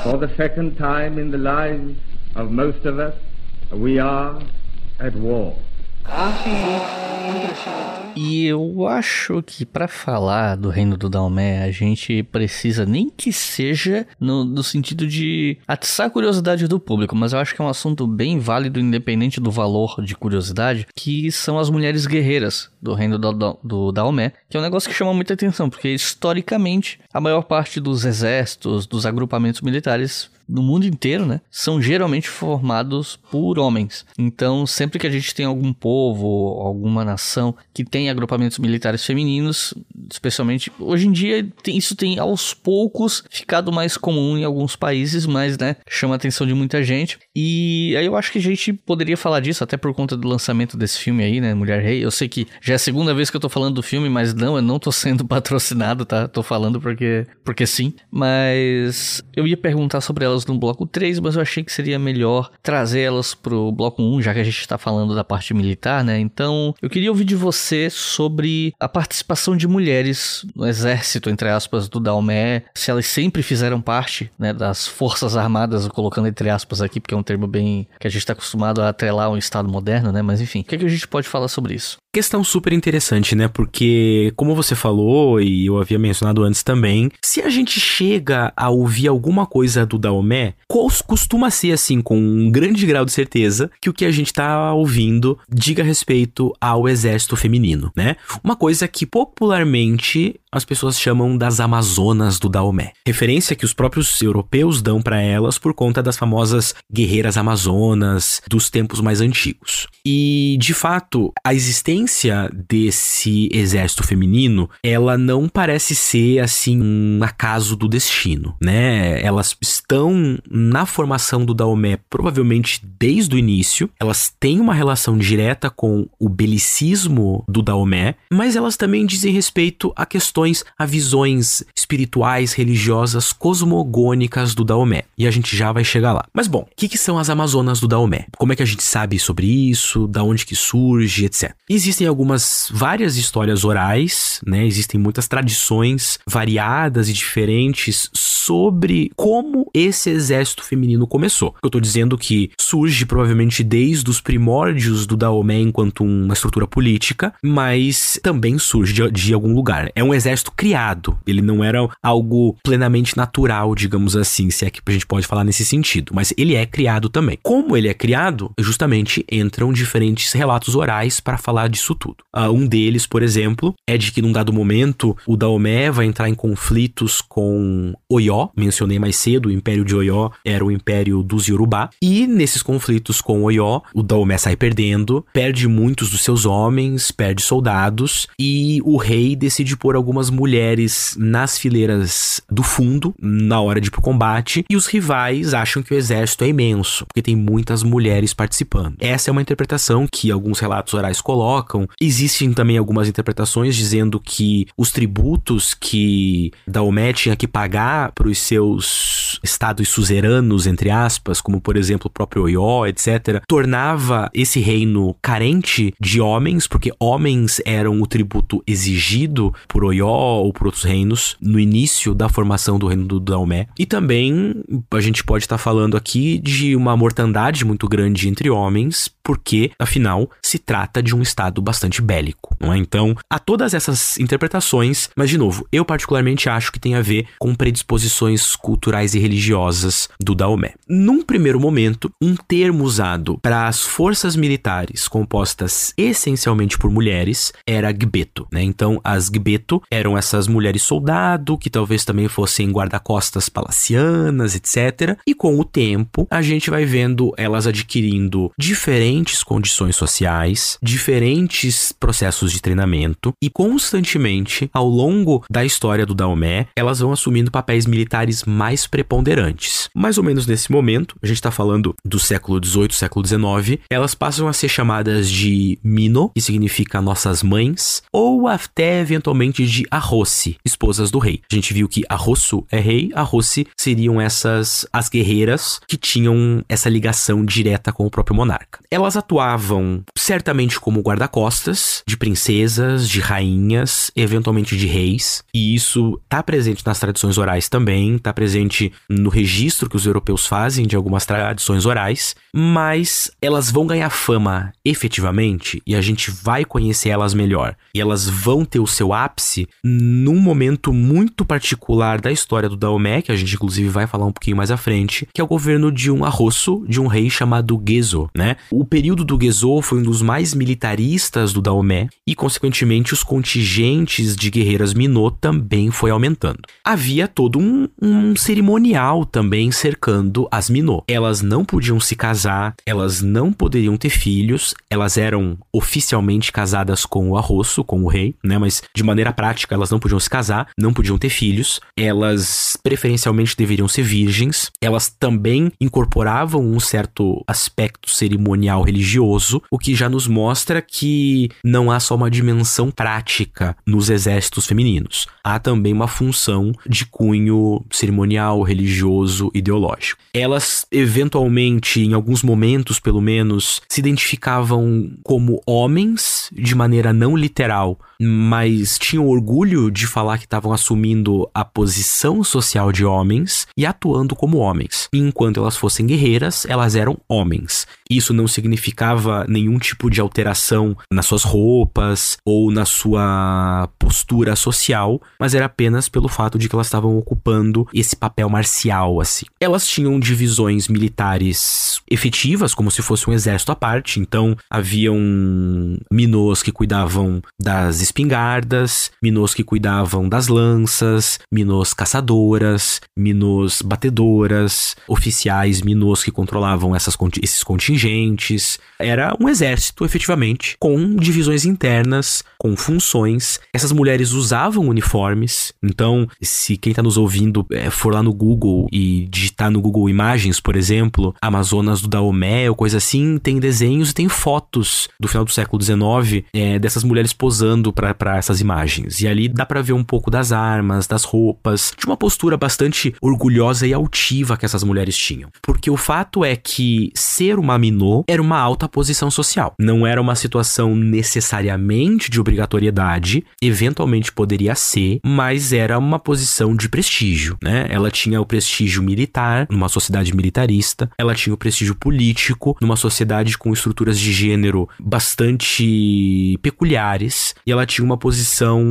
[0.04, 1.96] For the second time in the lives
[2.36, 3.14] of most of us,
[3.72, 4.38] we are
[5.00, 5.54] at war.
[8.16, 13.32] E eu acho que para falar do reino do Dalmé, a gente precisa nem que
[13.32, 17.64] seja no, no, sentido de atiçar a curiosidade do público, mas eu acho que é
[17.64, 22.94] um assunto bem válido, independente do valor de curiosidade, que são as mulheres guerreiras do
[22.94, 27.00] reino do, do, do Dalmé, que é um negócio que chama muita atenção, porque historicamente
[27.12, 33.16] a maior parte dos exércitos, dos agrupamentos militares no mundo inteiro, né, são geralmente formados
[33.30, 34.04] por homens.
[34.18, 39.74] Então, sempre que a gente tem algum povo, alguma nação que tem agrupamentos militares femininos,
[40.10, 45.26] especialmente hoje em dia, tem, isso tem aos poucos ficado mais comum em alguns países,
[45.26, 47.18] mas, né, chama a atenção de muita gente.
[47.34, 50.76] E aí eu acho que a gente poderia falar disso até por conta do lançamento
[50.76, 52.04] desse filme aí, né, Mulher Rei.
[52.04, 54.34] Eu sei que já é a segunda vez que eu tô falando do filme, mas
[54.34, 56.28] não, eu não tô sendo patrocinado, tá?
[56.28, 61.20] Tô falando porque porque sim, mas eu ia perguntar sobre ela elas no bloco 3,
[61.20, 64.58] mas eu achei que seria melhor trazer elas pro bloco 1, já que a gente
[64.58, 66.18] está falando da parte militar, né?
[66.18, 71.88] Então, eu queria ouvir de você sobre a participação de mulheres no exército, entre aspas,
[71.88, 77.00] do Dalmé, se elas sempre fizeram parte, né, das forças armadas, colocando entre aspas aqui,
[77.00, 80.12] porque é um termo bem que a gente está acostumado a atrelar um estado moderno,
[80.12, 80.22] né?
[80.22, 81.96] Mas enfim, o que, é que a gente pode falar sobre isso?
[82.14, 83.48] Questão super interessante, né?
[83.48, 88.68] Porque, como você falou, e eu havia mencionado antes também, se a gente chega a
[88.68, 93.90] ouvir alguma coisa do Daomé, costuma ser assim, com um grande grau de certeza, que
[93.90, 98.14] o que a gente tá ouvindo diga respeito ao exército feminino, né?
[98.44, 102.92] Uma coisa que popularmente as pessoas chamam das Amazonas do Daomé.
[103.04, 108.70] Referência que os próprios europeus dão para elas por conta das famosas guerreiras amazonas dos
[108.70, 109.88] tempos mais antigos.
[110.06, 112.03] E, de fato, a existência
[112.52, 119.22] desse exército feminino, ela não parece ser, assim, um acaso do destino, né?
[119.22, 125.68] Elas estão na formação do Daomé provavelmente desde o início, elas têm uma relação direta
[125.68, 132.52] com o belicismo do Daomé, mas elas também dizem respeito a questões a visões espirituais,
[132.52, 135.04] religiosas, cosmogônicas do Daomé.
[135.16, 136.24] E a gente já vai chegar lá.
[136.32, 138.26] Mas bom, o que, que, são as Amazonas do Daomé?
[138.36, 140.06] Como é que a gente sabe sobre isso?
[140.06, 141.54] Da onde que surge, etc.
[141.68, 144.66] Existem algumas, várias histórias orais, né?
[144.66, 151.54] Existem muitas tradições variadas e diferentes sobre como esse exército feminino começou.
[151.62, 157.32] Eu tô dizendo que surge provavelmente desde os primórdios do Daomé enquanto uma estrutura política,
[157.42, 159.90] mas também surge de, de algum lugar.
[159.94, 161.18] É um exército criado.
[161.26, 165.44] Ele não era algo plenamente natural, digamos assim, se é que a gente pode falar
[165.44, 166.12] nesse sentido.
[166.14, 167.38] Mas ele é criado também.
[167.42, 172.18] Como ele é criado, justamente entram diferentes relatos orais para falar tudo.
[172.32, 176.28] Uh, um deles, por exemplo, é de que num dado momento o Daomé vai entrar
[176.28, 178.48] em conflitos com Oió.
[178.56, 181.90] Mencionei mais cedo, o Império de Oió era o Império dos Yorubá.
[182.00, 187.42] E nesses conflitos com Oió, o Daomé sai perdendo, perde muitos dos seus homens, perde
[187.42, 193.88] soldados e o rei decide pôr algumas mulheres nas fileiras do fundo na hora de
[193.88, 197.82] ir pro combate e os rivais acham que o exército é imenso, porque tem muitas
[197.82, 198.96] mulheres participando.
[199.00, 201.73] Essa é uma interpretação que alguns relatos orais colocam.
[202.00, 208.38] Existem também algumas interpretações dizendo que os tributos que Daomé tinha que pagar para os
[208.38, 215.16] seus estados suzeranos, entre aspas, como por exemplo o próprio Oió, etc., tornava esse reino
[215.20, 221.36] carente de homens, porque homens eram o tributo exigido por Oió ou por outros reinos
[221.40, 223.66] no início da formação do reino do Daomé.
[223.78, 228.50] E também a gente pode estar tá falando aqui de uma mortandade muito grande entre
[228.50, 232.78] homens, porque afinal se trata de um estado bastante bélico, não é?
[232.78, 237.26] Então, há todas essas interpretações, mas de novo, eu particularmente acho que tem a ver
[237.38, 240.74] com predisposições culturais e religiosas do Daomé.
[240.88, 247.92] Num primeiro momento, um termo usado para as forças militares compostas essencialmente por mulheres era
[247.92, 248.62] gbeto, né?
[248.62, 255.18] Então, as gbeto eram essas mulheres soldado que talvez também fossem guarda-costas palacianas, etc.
[255.26, 261.43] E com o tempo, a gente vai vendo elas adquirindo diferentes condições sociais, diferentes
[261.98, 267.86] processos de treinamento e constantemente, ao longo da história do Daomé, elas vão assumindo papéis
[267.86, 269.88] militares mais preponderantes.
[269.94, 274.14] Mais ou menos nesse momento, a gente está falando do século XVIII, século XIX, elas
[274.14, 280.56] passam a ser chamadas de Mino, que significa nossas mães, ou até eventualmente de Arrossi,
[280.64, 281.40] esposas do rei.
[281.50, 286.88] A gente viu que Arrosso é rei, Arrossi seriam essas as guerreiras que tinham essa
[286.88, 288.80] ligação direta com o próprio monarca.
[288.90, 291.02] Elas atuavam certamente como
[291.34, 297.68] guarda-costas de princesas, de rainhas, eventualmente de reis, e isso está presente nas tradições orais
[297.68, 303.70] também, está presente no registro que os europeus fazem de algumas tradições orais, mas elas
[303.70, 307.74] vão ganhar fama efetivamente e a gente vai conhecer elas melhor.
[307.94, 313.22] E elas vão ter o seu ápice num momento muito particular da história do Daomé,
[313.22, 315.90] que a gente inclusive vai falar um pouquinho mais à frente, que é o governo
[315.90, 318.56] de um arroço de um rei chamado Gezo, né?
[318.70, 324.36] O período do Gezo foi um dos mais militaristas do Daomé e consequentemente os contingentes
[324.36, 326.60] de guerreiras Minot também foi aumentando.
[326.84, 331.04] Havia todo um, um cerimonial também cercando as Minot.
[331.08, 337.30] Elas não podiam se casar, elas não poderiam ter filhos, elas eram oficialmente casadas com
[337.30, 338.58] o Arroço, com o rei, né?
[338.58, 343.56] Mas de maneira prática elas não podiam se casar, não podiam ter filhos, elas preferencialmente
[343.56, 350.26] deveriam ser virgens, elas também incorporavam um certo aspecto cerimonial religioso, o que já nos
[350.26, 351.13] mostra que
[351.64, 357.84] não há só uma dimensão prática nos exércitos femininos, há também uma função de cunho
[357.90, 360.20] cerimonial, religioso, ideológico.
[360.32, 367.98] Elas eventualmente, em alguns momentos pelo menos, se identificavam como homens de maneira não literal,
[368.20, 374.34] mas tinham orgulho de falar que estavam assumindo a posição social de homens e atuando
[374.34, 375.08] como homens.
[375.12, 377.86] enquanto elas fossem guerreiras, elas eram homens.
[378.08, 385.20] Isso não significava nenhum tipo de alteração nas suas roupas ou na sua postura social,
[385.38, 389.46] mas era apenas pelo fato de que elas estavam ocupando esse papel marcial assim.
[389.60, 395.18] Elas tinham divisões militares efetivas, como se fosse um exército à parte, então haviam
[396.10, 405.82] minôs que cuidavam das espingardas, minôs que cuidavam das lanças, minôs caçadoras, minôs batedoras, oficiais
[405.82, 408.78] minôs que controlavam essas, esses contingentes.
[408.98, 413.60] Era um exército, efetivamente, com divisões internas, com funções.
[413.72, 418.86] Essas mulheres usavam uniformes, então, se quem está nos ouvindo é, for lá no Google
[418.92, 424.10] e digitar no Google Imagens, por exemplo, Amazonas do Daomé ou coisa assim, tem desenhos
[424.10, 429.20] e tem fotos do final do século XIX é, dessas mulheres posando para essas imagens.
[429.20, 433.14] E ali dá para ver um pouco das armas, das roupas, de uma postura bastante
[433.20, 435.50] orgulhosa e altiva que essas mulheres tinham.
[435.62, 439.74] Porque o fato é que ser uma minô era uma alta posição social.
[439.78, 446.88] Não era uma situação necessariamente de obrigatoriedade, eventualmente poderia ser, mas era uma posição de
[446.88, 447.86] prestígio, né?
[447.88, 453.56] Ela tinha o prestígio militar numa sociedade militarista, ela tinha o prestígio político numa sociedade
[453.56, 458.82] com estruturas de gênero bastante peculiares, e ela tinha uma posição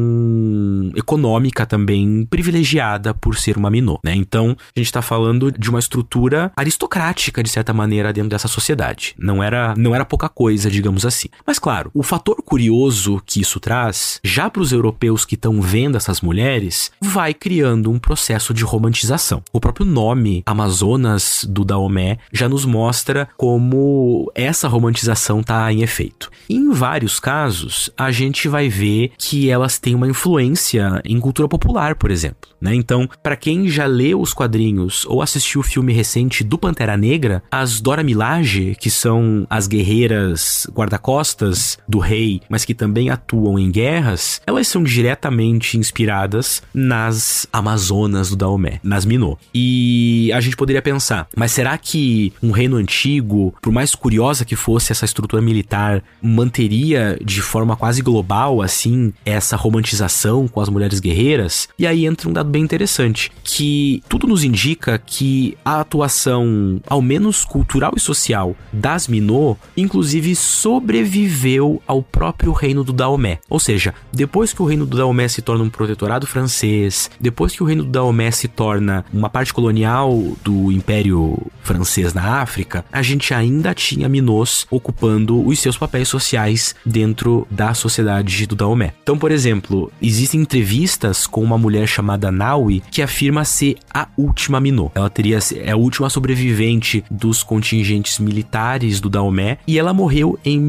[0.96, 4.14] econômica também privilegiada por ser uma minô, né?
[4.16, 9.16] Então, a gente está falando de uma estrutura aristocrática de certa maneira dentro dessa sociedade.
[9.18, 11.28] Não era não era pouca coisa, digamos assim.
[11.46, 15.98] Mas claro, o fator curioso que isso traz, já para os europeus que estão vendo
[15.98, 19.42] essas mulheres, vai criando um processo de romantização.
[19.52, 26.30] O próprio nome Amazonas do Daomé já nos mostra como essa romantização está em efeito.
[26.50, 31.96] Em vários casos, a gente vai ver que elas têm uma influência em cultura popular,
[31.96, 32.54] por exemplo.
[32.64, 32.74] Né?
[32.76, 37.44] Então, para quem já leu os quadrinhos ou assistiu o filme recente do Pantera Negra,
[37.52, 43.72] as Dora Milaje, que são as guerreiras guarda-costas do rei, mas que também atuam em
[43.72, 49.38] guerras, elas são diretamente inspiradas nas Amazonas do Daomé, nas Minot.
[49.54, 54.56] E a gente poderia pensar, mas será que um reino antigo, por mais curiosa que
[54.56, 61.00] fosse essa estrutura militar, manteria de forma quase global assim essa romantização com as mulheres
[61.00, 61.68] guerreiras?
[61.78, 67.02] E aí entra um dado bem interessante, que tudo nos indica que a atuação, ao
[67.02, 71.53] menos cultural e social, das Minot, inclusive sobreviveu
[71.88, 73.40] ao próprio reino do Daomé.
[73.50, 77.64] Ou seja, depois que o reino do Daomé se torna um protetorado francês, depois que
[77.64, 83.02] o reino do Daomé se torna uma parte colonial do Império Francês na África, a
[83.02, 88.94] gente ainda tinha Minôs ocupando os seus papéis sociais dentro da sociedade do Daomé.
[89.02, 94.60] Então, por exemplo, existem entrevistas com uma mulher chamada Naui que afirma ser a última
[94.60, 94.92] Minô.
[94.96, 100.60] Ela teria é a última sobrevivente dos contingentes militares do Daomé e ela morreu em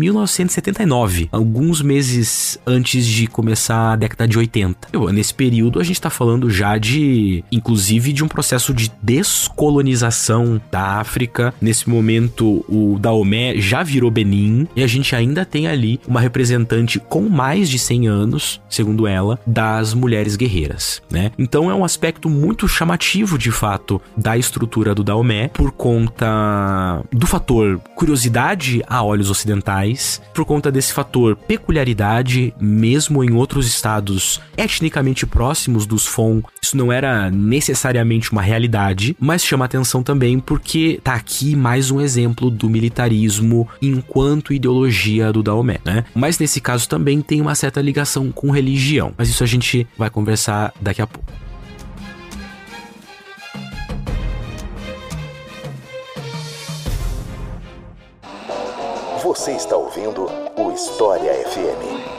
[0.75, 4.89] 1979, alguns meses antes de começar a década de 80.
[5.13, 10.99] Nesse período a gente está falando já de, inclusive, de um processo de descolonização da
[10.99, 11.55] África.
[11.61, 16.99] Nesse momento o Daomé já virou Benin e a gente ainda tem ali uma representante
[16.99, 21.31] com mais de 100 anos, segundo ela, das mulheres guerreiras, né?
[21.39, 27.27] Então é um aspecto muito chamativo de fato da estrutura do Daomé por conta do
[27.27, 35.27] fator curiosidade a olhos ocidentais, por conta desse fator peculiaridade, mesmo em outros estados etnicamente
[35.27, 41.15] próximos dos Fon, isso não era necessariamente uma realidade, mas chama atenção também porque tá
[41.15, 46.05] aqui mais um exemplo do militarismo enquanto ideologia do Daomé, né?
[46.15, 50.11] Mas nesse caso também tem uma certa ligação com religião, mas isso a gente vai
[50.11, 51.33] conversar daqui a pouco.
[59.23, 62.15] Você está ouvindo o História FM.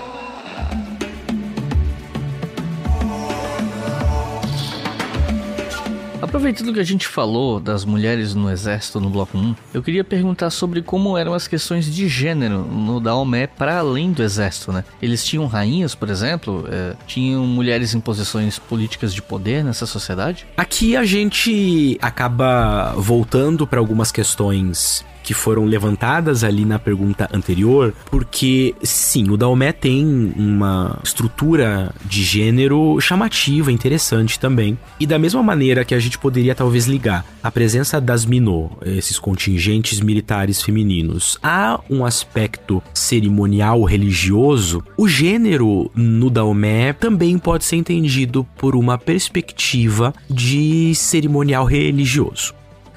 [6.22, 10.50] Aproveitando que a gente falou das mulheres no exército no bloco 1, eu queria perguntar
[10.50, 14.84] sobre como eram as questões de gênero no Daomé para além do exército, né?
[15.02, 16.68] Eles tinham rainhas, por exemplo?
[16.70, 20.46] É, tinham mulheres em posições políticas de poder nessa sociedade?
[20.58, 27.94] Aqui a gente acaba voltando para algumas questões que foram levantadas ali na pergunta anterior,
[28.12, 30.06] porque sim, o Daomé tem
[30.38, 34.78] uma estrutura de gênero chamativa, interessante também.
[35.00, 39.18] E da mesma maneira que a gente poderia talvez ligar a presença das Minô, esses
[39.18, 47.78] contingentes militares femininos, a um aspecto cerimonial religioso, o gênero no Daomé também pode ser
[47.78, 52.54] entendido por uma perspectiva de cerimonial religioso.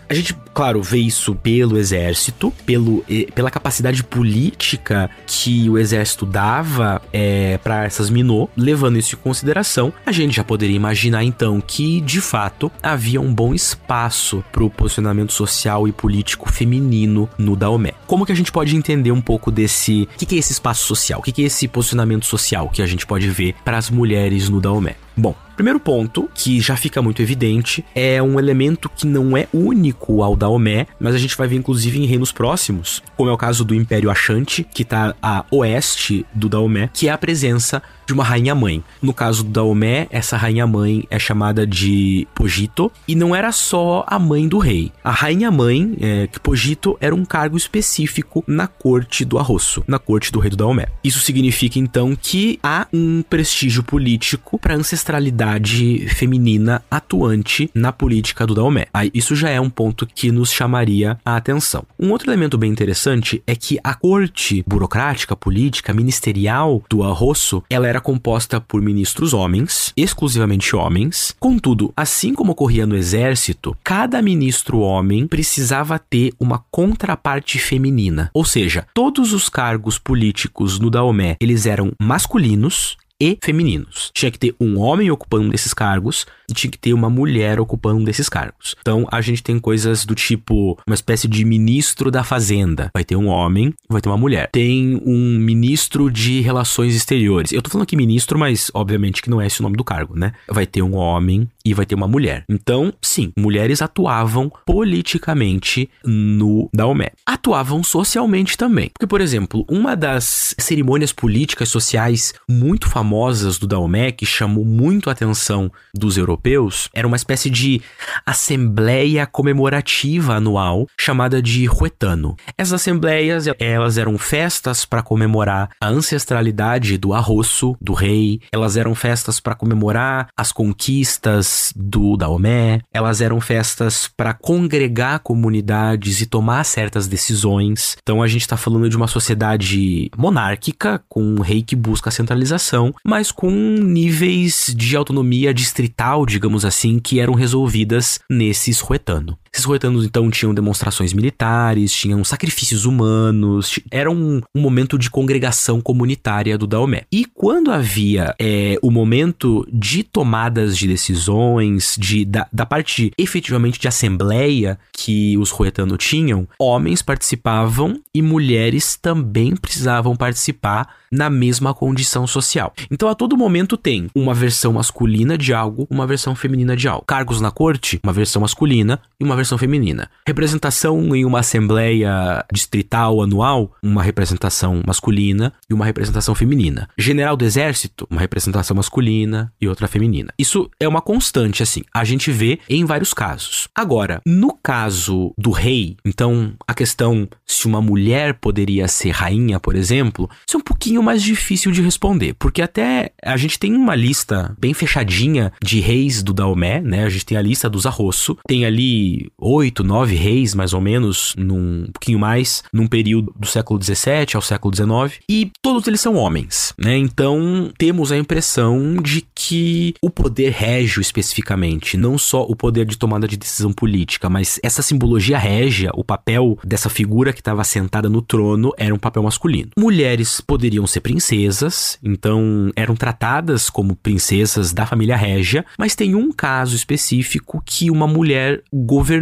[0.08, 3.04] A gente, claro, vê isso pelo exército, pelo,
[3.34, 9.92] pela capacidade política que o exército dava é, para essas Minô, levando isso em consideração,
[10.06, 14.70] a gente já poderia imaginar então que, de fato, havia um bom espaço para o
[14.70, 17.92] posicionamento social e político feminino no Daomé.
[18.06, 20.08] Como que a gente pode entender um pouco desse.
[20.14, 21.20] O que, que é esse espaço social?
[21.20, 24.48] O que, que é esse posicionamento social que a gente pode ver para as mulheres
[24.48, 24.96] no Daomé?
[25.18, 30.22] Bom, primeiro ponto, que já fica muito evidente, é um elemento que não é único
[30.22, 33.64] ao Daomé, mas a gente vai ver inclusive em reinos próximos, como é o caso
[33.64, 38.24] do Império Achante, que está a oeste do Daomé, que é a presença de uma
[38.24, 38.82] rainha-mãe.
[39.02, 44.18] No caso do Daomé, essa rainha-mãe é chamada de Pogito, e não era só a
[44.18, 44.90] mãe do rei.
[45.04, 50.32] A rainha-mãe, é, que Pogito, era um cargo específico na corte do Arrosso, na corte
[50.32, 50.86] do rei do Daomé.
[51.04, 58.46] Isso significa então que há um prestígio político para a ancestralidade feminina atuante na política
[58.46, 58.86] do Daomé.
[58.94, 61.84] Aí, isso já é um ponto que nos chamaria a atenção.
[62.00, 67.86] Um outro elemento bem interessante é que a corte burocrática, política, ministerial do Arrosso, ela
[67.86, 71.34] era era composta por ministros homens, exclusivamente homens.
[71.40, 78.30] Contudo, assim como ocorria no exército, cada ministro homem precisava ter uma contraparte feminina.
[78.32, 84.10] Ou seja, todos os cargos políticos no Daomé, eles eram masculinos e femininos.
[84.14, 88.04] Tinha que ter um homem ocupando desses cargos tinha que ter uma mulher ocupando um
[88.04, 88.74] desses cargos.
[88.80, 92.90] Então a gente tem coisas do tipo uma espécie de ministro da fazenda.
[92.94, 94.48] Vai ter um homem, vai ter uma mulher.
[94.52, 97.52] Tem um ministro de relações exteriores.
[97.52, 100.16] Eu tô falando aqui ministro, mas obviamente que não é esse o nome do cargo,
[100.16, 100.32] né?
[100.48, 102.44] Vai ter um homem e vai ter uma mulher.
[102.48, 107.10] Então, sim, mulheres atuavam politicamente no Daomé.
[107.26, 108.90] Atuavam socialmente também.
[108.94, 114.64] Porque, por exemplo, uma das cerimônias políticas sociais muito famosas famosas do Daomé, que chamou
[114.64, 116.37] muito a atenção dos europeus,
[116.94, 117.80] era uma espécie de
[118.24, 122.36] assembleia comemorativa anual chamada de Ruetano.
[122.56, 128.94] Essas assembleias, elas eram festas para comemorar a ancestralidade do arroço do rei, elas eram
[128.94, 136.64] festas para comemorar as conquistas do Daomé, elas eram festas para congregar comunidades e tomar
[136.64, 137.96] certas decisões.
[138.02, 142.12] Então a gente está falando de uma sociedade monárquica com um rei que busca a
[142.12, 149.38] centralização mas com níveis de autonomia distrital, digamos assim, que eram resolvidas nesses Ruetano.
[149.52, 155.80] Esses roetanos, então, tinham demonstrações militares, tinham sacrifícios humanos, era um, um momento de congregação
[155.80, 157.02] comunitária do Daomé.
[157.10, 163.80] E quando havia é, o momento de tomadas de decisões, de, da, da parte efetivamente
[163.80, 171.72] de assembleia que os roetanos tinham, homens participavam e mulheres também precisavam participar na mesma
[171.72, 172.72] condição social.
[172.90, 177.04] Então a todo momento tem uma versão masculina de algo, uma versão feminina de algo.
[177.06, 180.10] Cargos na corte, uma versão masculina e uma versão feminina.
[180.26, 186.88] Representação em uma assembleia distrital anual, uma representação masculina e uma representação feminina.
[186.96, 190.32] General do exército, uma representação masculina e outra feminina.
[190.38, 191.82] Isso é uma constante assim.
[191.92, 193.68] A gente vê em vários casos.
[193.74, 199.74] Agora, no caso do rei, então a questão se uma mulher poderia ser rainha, por
[199.74, 203.94] exemplo, isso é um pouquinho mais difícil de responder, porque até a gente tem uma
[203.94, 207.04] lista bem fechadinha de reis do Daomé, né?
[207.04, 211.34] A gente tem a lista dos Arrosso, tem ali oito, nove reis, mais ou menos,
[211.36, 216.00] num um pouquinho mais, num período do século XVII ao século XIX, e todos eles
[216.00, 216.96] são homens, né?
[216.96, 222.96] Então temos a impressão de que o poder régio especificamente, não só o poder de
[222.96, 228.08] tomada de decisão política, mas essa simbologia régia, o papel dessa figura que estava sentada
[228.08, 229.70] no trono era um papel masculino.
[229.78, 236.32] Mulheres poderiam ser princesas, então eram tratadas como princesas da família régia, mas tem um
[236.32, 239.17] caso específico que uma mulher governou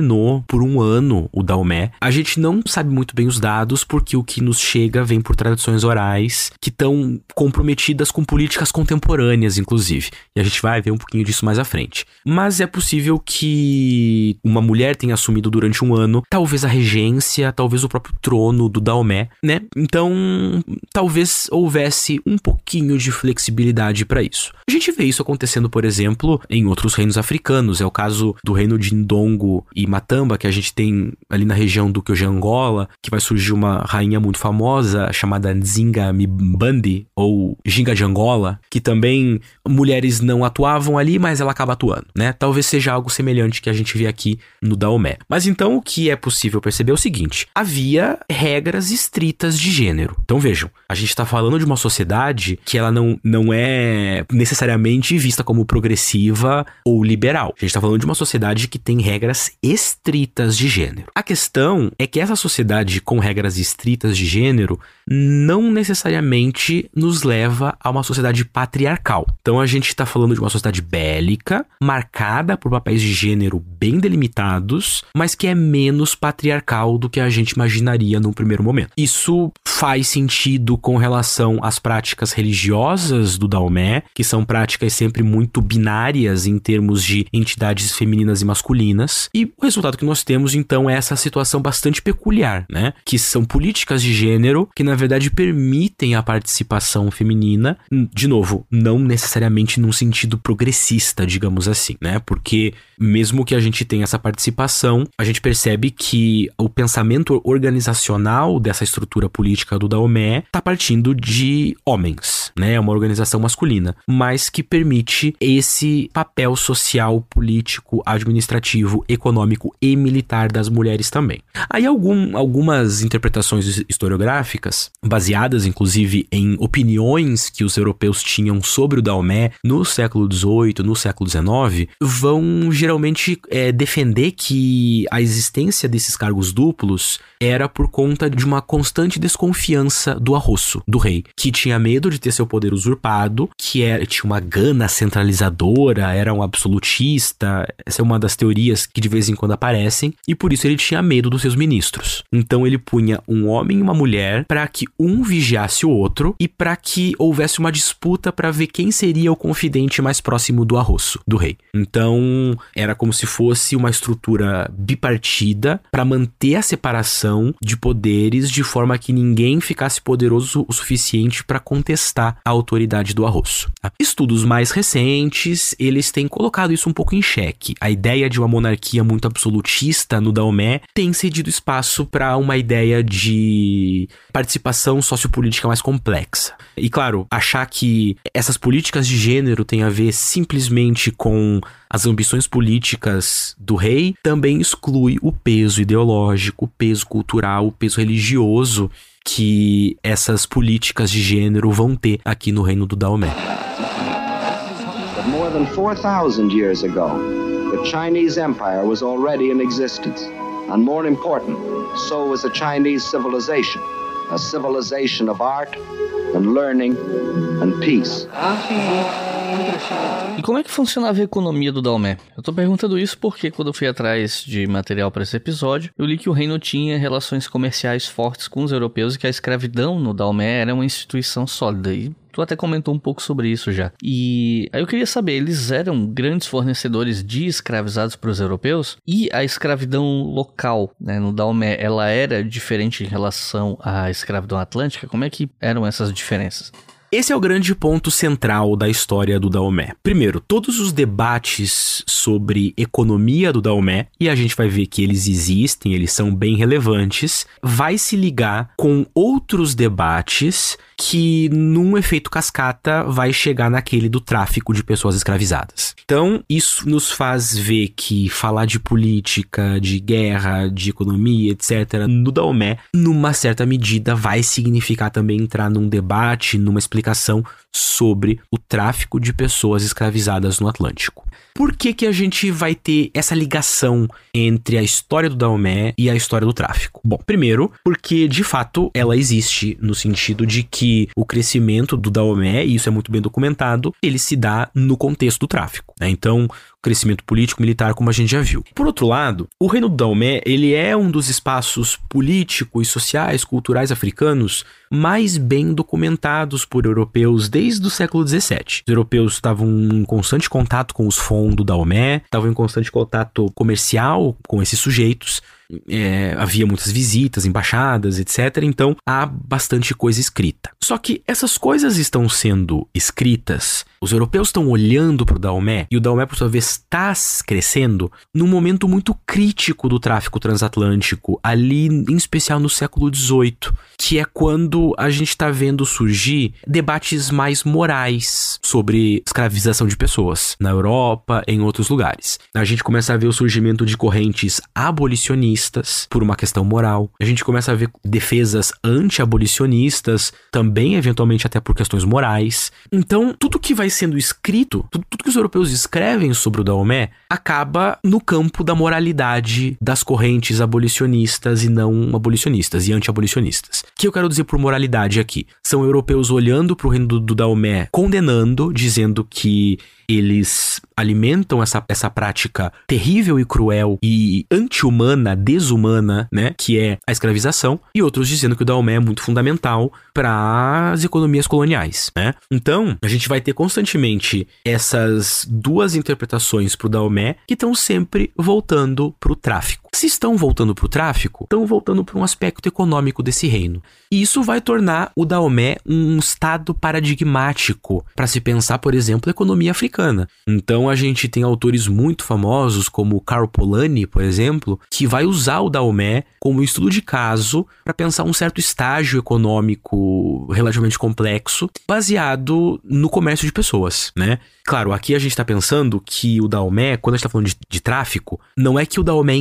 [0.47, 1.91] por um ano o Daomé.
[2.01, 5.37] A gente não sabe muito bem os dados porque o que nos chega vem por
[5.37, 10.11] tradições orais que estão comprometidas com políticas contemporâneas, inclusive.
[10.35, 12.05] E a gente vai ver um pouquinho disso mais à frente.
[12.25, 17.85] Mas é possível que uma mulher tenha assumido durante um ano, talvez a regência, talvez
[17.85, 19.61] o próprio trono do Daomé, né?
[19.77, 20.13] Então,
[20.93, 24.53] talvez houvesse um pouquinho de flexibilidade para isso.
[24.69, 27.81] A gente vê isso acontecendo, por exemplo, em outros reinos africanos.
[27.81, 31.55] É o caso do reino de Ndongo e Matamba, que a gente tem ali na
[31.55, 37.57] região do Kyoji Angola, que vai surgir uma rainha muito famosa chamada Nzinga Mbandi, ou
[37.65, 42.33] Ginga de Angola, que também mulheres não atuavam ali, mas ela acaba atuando, né?
[42.33, 45.17] Talvez seja algo semelhante que a gente vê aqui no Daomé.
[45.29, 50.17] Mas então o que é possível perceber é o seguinte: havia regras estritas de gênero.
[50.25, 55.17] Então vejam, a gente está falando de uma sociedade que ela não, não é necessariamente
[55.19, 57.55] vista como progressiva ou liberal.
[57.57, 59.76] A gente está falando de uma sociedade que tem regras estritas
[60.57, 61.09] de gênero.
[61.15, 67.77] A questão é que essa sociedade com regras estritas de gênero não necessariamente nos leva
[67.81, 69.27] a uma sociedade patriarcal.
[69.41, 73.99] Então a gente está falando de uma sociedade bélica, marcada por papéis de gênero bem
[73.99, 78.91] delimitados, mas que é menos patriarcal do que a gente imaginaria num primeiro momento.
[78.97, 85.61] Isso faz sentido com relação às práticas religiosas do Daomé, que são práticas sempre muito
[85.61, 89.29] binárias em termos de entidades femininas e masculinas.
[89.35, 92.95] E resultado que nós temos então é essa situação bastante peculiar, né?
[93.05, 98.99] Que são políticas de gênero que na verdade permitem a participação feminina, de novo, não
[98.99, 102.21] necessariamente num sentido progressista, digamos assim, né?
[102.25, 108.59] Porque mesmo que a gente tenha essa participação, a gente percebe que o pensamento organizacional
[108.59, 112.75] dessa estrutura política do Daomé está partindo de homens, né?
[112.75, 120.51] É uma organização masculina, mas que permite esse papel social, político, administrativo, econômico e militar
[120.51, 121.41] das mulheres também.
[121.71, 129.03] Aí algum, algumas interpretações historiográficas, baseadas inclusive em opiniões que os europeus tinham sobre o
[129.03, 136.17] Daomé no século XVIII, no século XIX, vão geralmente é, defender que a existência desses
[136.17, 141.79] cargos duplos era por conta de uma constante desconfiança do arroço, do rei, que tinha
[141.79, 147.67] medo de ter seu poder usurpado, que era, tinha uma gana centralizadora, era um absolutista,
[147.85, 150.77] essa é uma das teorias que de vez em quando aparecem, e por isso ele
[150.77, 152.23] tinha medo dos seus ministros.
[152.33, 156.49] Então ele punha um homem e uma mulher para que um vigiasse o outro e
[156.49, 161.21] para que houvesse uma disputa para ver quem seria o confidente mais próximo do arroço,
[161.27, 161.57] do rei.
[161.75, 168.63] Então era como se fosse uma estrutura bipartida para manter a separação de poderes de
[168.63, 173.71] forma que ninguém ficasse poderoso o suficiente para contestar a autoridade do arroço.
[173.81, 173.93] Tá?
[173.99, 177.75] Estudos mais recentes, eles têm colocado isso um pouco em xeque.
[177.81, 183.03] A ideia de uma monarquia muito absolutista no Daomé tem cedido espaço para uma ideia
[183.03, 186.55] de participação sociopolítica mais complexa.
[186.77, 192.47] E claro, achar que essas políticas de gênero têm a ver simplesmente com as ambições
[192.47, 198.91] políticas do rei também exclui o peso ideológico, o peso cultural, o peso religioso
[199.25, 203.33] que essas políticas de gênero vão ter aqui no reino do Daomé.
[205.17, 210.23] But more than 4,000 years ago, the Chinese Empire was already in existence.
[210.69, 211.59] And more important,
[212.09, 213.81] so was the Chinese civilization,
[214.31, 215.77] a civilization of art
[216.35, 216.97] and learning
[217.61, 218.27] and peace.
[220.37, 222.19] E como é que funcionava a economia do Dalmé?
[222.37, 226.05] Eu tô perguntando isso porque quando eu fui atrás de material para esse episódio, eu
[226.05, 229.99] li que o reino tinha relações comerciais fortes com os europeus e que a escravidão
[229.99, 231.95] no Dalmé era uma instituição sólida.
[231.95, 233.91] E Tu até comentou um pouco sobre isso já.
[234.03, 238.99] E aí eu queria saber, eles eram grandes fornecedores de escravizados para os europeus?
[239.07, 245.07] E a escravidão local, né, no Dalmé, ela era diferente em relação à escravidão atlântica?
[245.07, 246.71] Como é que eram essas diferenças?
[247.11, 249.93] Esse é o grande ponto central da história do Daomé.
[250.03, 255.29] Primeiro, todos os debates sobre economia do Daomé, e a gente vai ver que eles
[255.29, 263.05] existem, eles são bem relevantes, vai se ligar com outros debates que, num efeito cascata,
[263.05, 265.95] vai chegar naquele do tráfico de pessoas escravizadas.
[266.05, 272.33] Então, isso nos faz ver que falar de política, de guerra, de economia, etc., no
[272.33, 277.45] Daomé, numa certa medida, vai significar também entrar num debate, numa explicação
[277.77, 281.27] sobre o tráfico de pessoas escravizadas no Atlântico.
[281.55, 286.11] Por que, que a gente vai ter essa ligação entre a história do Daomé e
[286.11, 287.01] a história do tráfico?
[287.03, 292.65] Bom, primeiro, porque de fato ela existe no sentido de que o crescimento do Daomé,
[292.65, 295.95] e isso é muito bem documentado, ele se dá no contexto do tráfico.
[295.99, 296.11] Né?
[296.11, 296.47] Então,
[296.87, 298.63] crescimento político militar, como a gente já viu.
[298.73, 303.91] Por outro lado, o Reino do Daomé, ele é um dos espaços políticos, sociais, culturais
[303.91, 308.83] africanos mais bem documentados por europeus desde o século XVII.
[308.87, 313.51] Os europeus estavam em constante contato com os fondos do Daomé, estavam em constante contato
[313.53, 315.43] comercial com esses sujeitos,
[315.89, 318.63] é, havia muitas visitas, embaixadas, etc.
[318.63, 320.71] Então há bastante coisa escrita.
[320.83, 325.97] Só que essas coisas estão sendo escritas, os europeus estão olhando para o Daomé e
[325.97, 327.13] o Daomé, por sua vez, está
[327.47, 334.19] crescendo num momento muito crítico do tráfico transatlântico, ali em especial no século XVIII, que
[334.19, 340.71] é quando a gente está vendo surgir debates mais morais sobre escravização de pessoas na
[340.71, 342.39] Europa, em outros lugares.
[342.55, 347.11] A gente começa a ver o surgimento de correntes abolicionistas abolicionistas por uma questão moral.
[347.21, 352.71] A gente começa a ver defesas anti-abolicionistas, também eventualmente até por questões morais.
[352.93, 357.11] Então, tudo que vai sendo escrito, tudo, tudo que os europeus escrevem sobre o Daomé,
[357.29, 363.81] acaba no campo da moralidade das correntes abolicionistas e não abolicionistas e anti-abolicionistas.
[363.81, 365.47] O que eu quero dizer por moralidade aqui?
[365.63, 369.79] São europeus olhando para o reino do, do Daomé, condenando, dizendo que
[370.09, 377.13] eles alimentam essa, essa prática terrível e cruel e anti-humana, desumana, né, que é a
[377.13, 382.35] escravização, e outros dizendo que o Daomé é muito fundamental para as economias coloniais, né?
[382.51, 388.33] Então, a gente vai ter constantemente essas duas interpretações para o Daomé que estão sempre
[388.37, 389.86] voltando para o tráfico.
[389.97, 393.83] Se estão voltando para o tráfico, estão voltando para um aspecto econômico desse reino.
[394.13, 399.33] E isso vai tornar o Daomé um estado paradigmático para se pensar, por exemplo, a
[399.33, 400.29] economia africana.
[400.47, 405.61] Então a gente tem autores muito famosos, como Karl Polanyi, por exemplo, que vai usar
[405.61, 412.79] o Daomé como estudo de caso para pensar um certo estágio econômico relativamente complexo, baseado
[412.85, 414.41] no comércio de pessoas, né?
[414.67, 417.57] Claro, aqui a gente está pensando que o Daomé, quando a gente está falando de,
[417.69, 419.37] de, tráfico, não é que o Daomé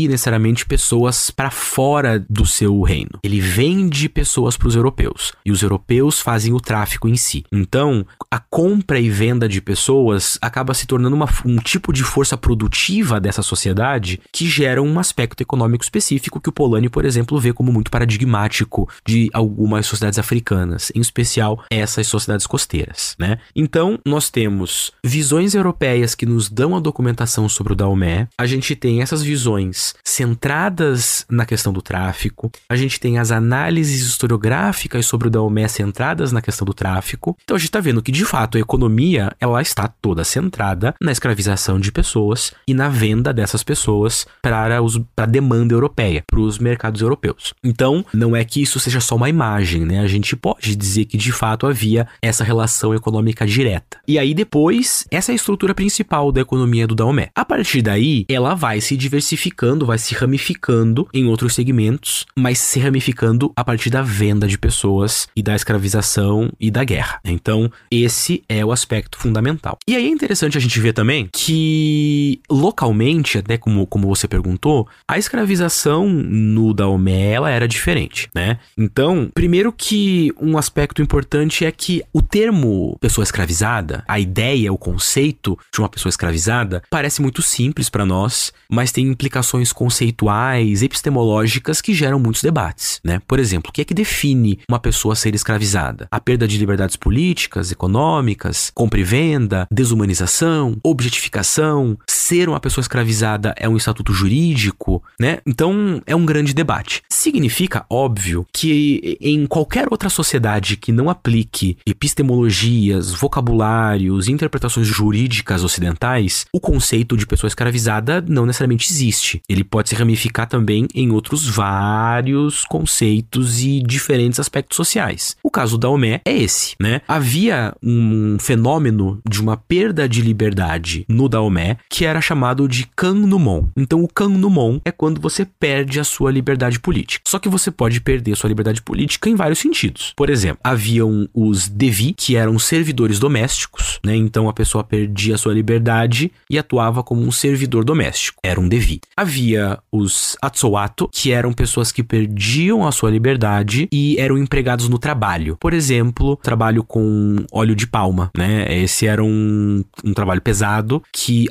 [0.00, 3.18] envie necessariamente pessoas para fora do seu reino.
[3.22, 7.44] Ele vende pessoas para os europeus e os europeus fazem o tráfico em si.
[7.52, 12.36] Então, a compra e venda de pessoas acaba se tornando uma, um tipo de força
[12.36, 17.52] produtiva dessa sociedade que gera um aspecto econômico específico que o Polanyi, por exemplo, vê
[17.52, 23.38] como muito paradigmático de algumas sociedades africanas, em especial essas sociedades costeiras, né?
[23.54, 28.74] Então, nós temos visões europeias que nos dão a documentação sobre o Daomé, a gente
[28.76, 35.28] tem essas visões centradas na questão do tráfico, a gente tem as análises historiográficas sobre
[35.28, 37.36] o Daomé centradas na questão do tráfico.
[37.42, 41.12] Então a gente está vendo que de fato a economia ela está toda centrada na
[41.12, 44.78] escravização de pessoas e na venda dessas pessoas para
[45.16, 47.54] a demanda europeia, para os mercados europeus.
[47.62, 50.00] Então não é que isso seja só uma imagem, né?
[50.00, 53.98] A gente pode dizer que de fato havia essa relação econômica direta.
[54.06, 57.30] E aí depois, essa é a estrutura principal da economia do Daomé.
[57.34, 62.80] A partir daí, ela vai se diversificando vai se ramificando em outros segmentos, mas se
[62.80, 67.20] ramificando a partir da venda de pessoas e da escravização e da guerra.
[67.24, 69.78] Então, esse é o aspecto fundamental.
[69.86, 74.88] E aí é interessante a gente ver também que localmente, até como, como você perguntou,
[75.06, 78.58] a escravização no Daomé ela era diferente, né?
[78.76, 84.78] Então, primeiro que um aspecto importante é que o termo pessoa escravizada, a ideia, o
[84.78, 91.80] conceito de uma pessoa escravizada, parece muito simples para nós, mas tem implicações conceituais, epistemológicas
[91.80, 93.20] que geram muitos debates, né?
[93.26, 96.08] Por exemplo, o que é que define uma pessoa ser escravizada?
[96.10, 101.98] A perda de liberdades políticas, econômicas, compra e venda, desumanização, objetificação,
[102.30, 105.38] ser uma pessoa escravizada é um estatuto jurídico, né?
[105.44, 107.02] Então é um grande debate.
[107.10, 116.46] Significa, óbvio, que em qualquer outra sociedade que não aplique epistemologias, vocabulários, interpretações jurídicas ocidentais,
[116.52, 119.42] o conceito de pessoa escravizada não necessariamente existe.
[119.48, 125.36] Ele pode se ramificar também em outros vários conceitos e diferentes aspectos sociais.
[125.42, 127.00] O caso da Omé é esse, né?
[127.08, 133.66] Havia um fenômeno de uma perda de liberdade no Daomé que era chamado de Kanumon.
[133.76, 137.22] Então, o Kanumon é quando você perde a sua liberdade política.
[137.26, 140.12] Só que você pode perder sua liberdade política em vários sentidos.
[140.16, 144.16] Por exemplo, haviam os Devi, que eram servidores domésticos, né?
[144.16, 148.38] Então a pessoa perdia sua liberdade e atuava como um servidor doméstico.
[148.42, 149.00] Era um Devi.
[149.16, 154.98] Havia os Atsoato, que eram pessoas que perdiam a sua liberdade e eram empregados no
[154.98, 155.56] trabalho.
[155.60, 158.66] Por exemplo, trabalho com óleo de palma, né?
[158.82, 161.46] Esse era um, um trabalho pesado que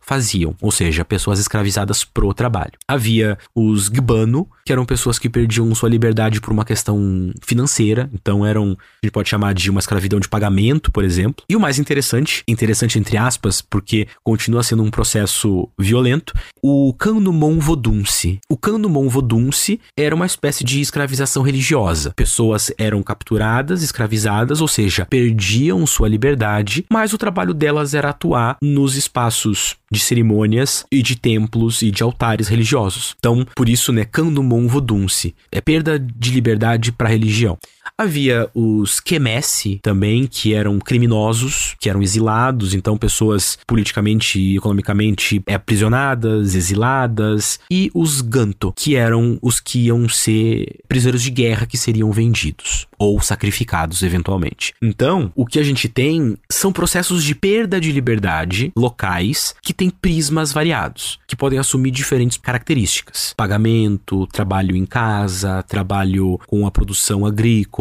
[0.00, 2.72] Faziam, ou seja, pessoas escravizadas pro trabalho.
[2.86, 8.44] Havia os Gbano, que eram pessoas que perdiam sua liberdade por uma questão financeira, então
[8.46, 11.44] eram, a gente pode chamar de uma escravidão de pagamento, por exemplo.
[11.48, 16.32] E o mais interessante, interessante entre aspas, porque continua sendo um processo violento,
[16.62, 18.40] o Kanumon Vodunse.
[18.48, 22.12] O Kanumon Vodunse era uma espécie de escravização religiosa.
[22.16, 28.56] Pessoas eram capturadas, escravizadas, ou seja, perdiam sua liberdade, mas o trabalho delas era atuar
[28.62, 29.43] nos espaços
[29.90, 33.14] de cerimônias e de templos e de altares religiosos.
[33.18, 37.58] Então, por isso, né, Kanumon Vodunse é perda de liberdade para a religião.
[37.96, 45.42] Havia os Kemesse também, que eram criminosos, que eram exilados, então pessoas politicamente e economicamente
[45.52, 51.76] aprisionadas, exiladas, e os Ganto, que eram os que iam ser prisioneiros de guerra que
[51.76, 54.72] seriam vendidos ou sacrificados eventualmente.
[54.80, 59.90] Então, o que a gente tem são processos de perda de liberdade locais que têm
[59.90, 67.26] prismas variados, que podem assumir diferentes características: pagamento, trabalho em casa, trabalho com a produção
[67.26, 67.73] agrícola,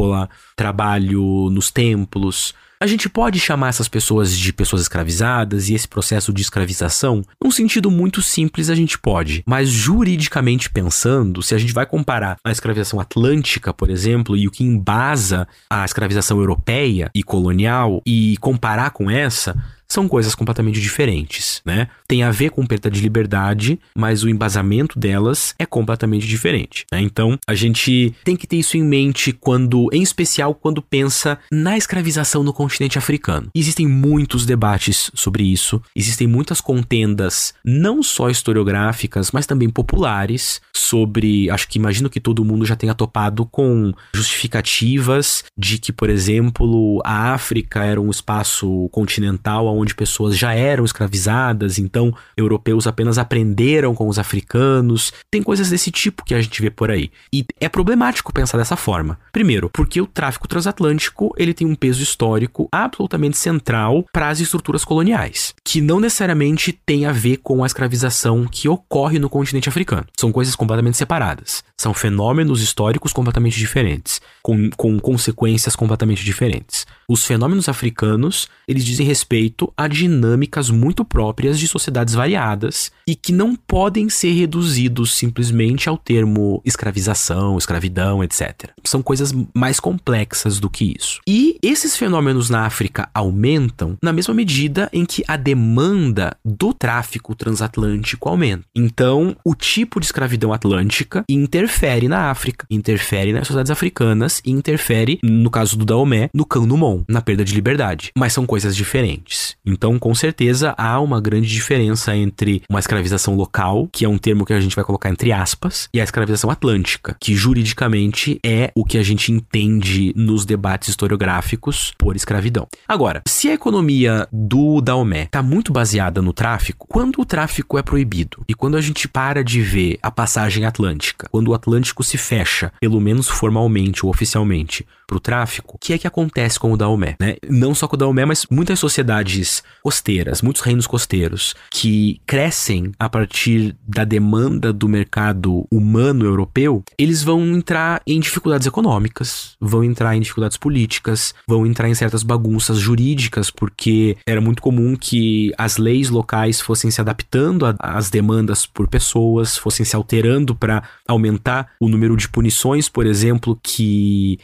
[0.55, 2.53] trabalho nos templos.
[2.83, 7.21] A gente pode chamar essas pessoas de pessoas escravizadas e esse processo de escravização?
[7.41, 9.41] Num sentido muito simples, a gente pode.
[9.47, 14.51] Mas juridicamente pensando, se a gente vai comparar a escravização atlântica, por exemplo, e o
[14.51, 19.55] que embasa a escravização europeia e colonial e comparar com essa,
[19.93, 21.87] são coisas completamente diferentes, né?
[22.07, 26.99] Tem a ver com perda de liberdade, mas o embasamento delas é completamente diferente, né?
[26.99, 31.77] Então, a gente tem que ter isso em mente quando, em especial, quando pensa na
[31.77, 33.49] escravização no continente africano.
[33.53, 41.49] Existem muitos debates sobre isso, existem muitas contendas, não só historiográficas, mas também populares, sobre.
[41.49, 46.99] Acho que imagino que todo mundo já tenha topado com justificativas de que, por exemplo,
[47.05, 53.93] a África era um espaço continental onde pessoas já eram escravizadas, então europeus apenas aprenderam
[53.93, 55.11] com os africanos.
[55.29, 57.11] Tem coisas desse tipo que a gente vê por aí.
[57.33, 59.19] E é problemático pensar dessa forma.
[59.31, 64.85] Primeiro, porque o tráfico transatlântico ele tem um peso histórico absolutamente central para as estruturas
[64.85, 70.05] coloniais, que não necessariamente tem a ver com a escravização que ocorre no continente africano.
[70.15, 71.63] São coisas completamente separadas.
[71.77, 76.85] São fenômenos históricos completamente diferentes, com, com consequências completamente diferentes.
[77.07, 83.31] Os fenômenos africanos, eles dizem respeito a dinâmicas muito próprias de sociedades variadas e que
[83.31, 88.71] não podem ser reduzidos simplesmente ao termo escravização, escravidão, etc.
[88.83, 91.21] São coisas mais complexas do que isso.
[91.27, 97.33] E esses fenômenos na África aumentam na mesma medida em que a demanda do tráfico
[97.33, 98.65] transatlântico aumenta.
[98.75, 105.19] Então, o tipo de escravidão atlântica interfere na África, interfere nas sociedades africanas e interfere,
[105.23, 108.11] no caso do Daomé, no Kanumon, na perda de liberdade.
[108.17, 109.55] Mas são coisas diferentes.
[109.65, 114.45] Então, com certeza, há uma grande diferença entre uma escravização local, que é um termo
[114.45, 118.85] que a gente vai colocar entre aspas, e a escravização atlântica, que juridicamente é o
[118.85, 122.67] que a gente entende nos debates historiográficos por escravidão.
[122.87, 127.81] Agora, se a economia do Daomé está muito baseada no tráfico, quando o tráfico é
[127.81, 132.17] proibido e quando a gente para de ver a passagem atlântica, quando o Atlântico se
[132.17, 136.59] fecha, pelo menos formalmente ou oficialmente, oficialmente, para o tráfico, o que é que acontece
[136.59, 137.15] com o Daomé?
[137.19, 137.35] Né?
[137.49, 143.09] Não só com o Daomé, mas muitas sociedades costeiras, muitos reinos costeiros que crescem a
[143.09, 150.15] partir da demanda do mercado humano europeu, eles vão entrar em dificuldades econômicas, vão entrar
[150.15, 155.77] em dificuldades políticas, vão entrar em certas bagunças jurídicas, porque era muito comum que as
[155.77, 161.87] leis locais fossem se adaptando às demandas por pessoas, fossem se alterando para aumentar o
[161.87, 164.39] número de punições, por exemplo, que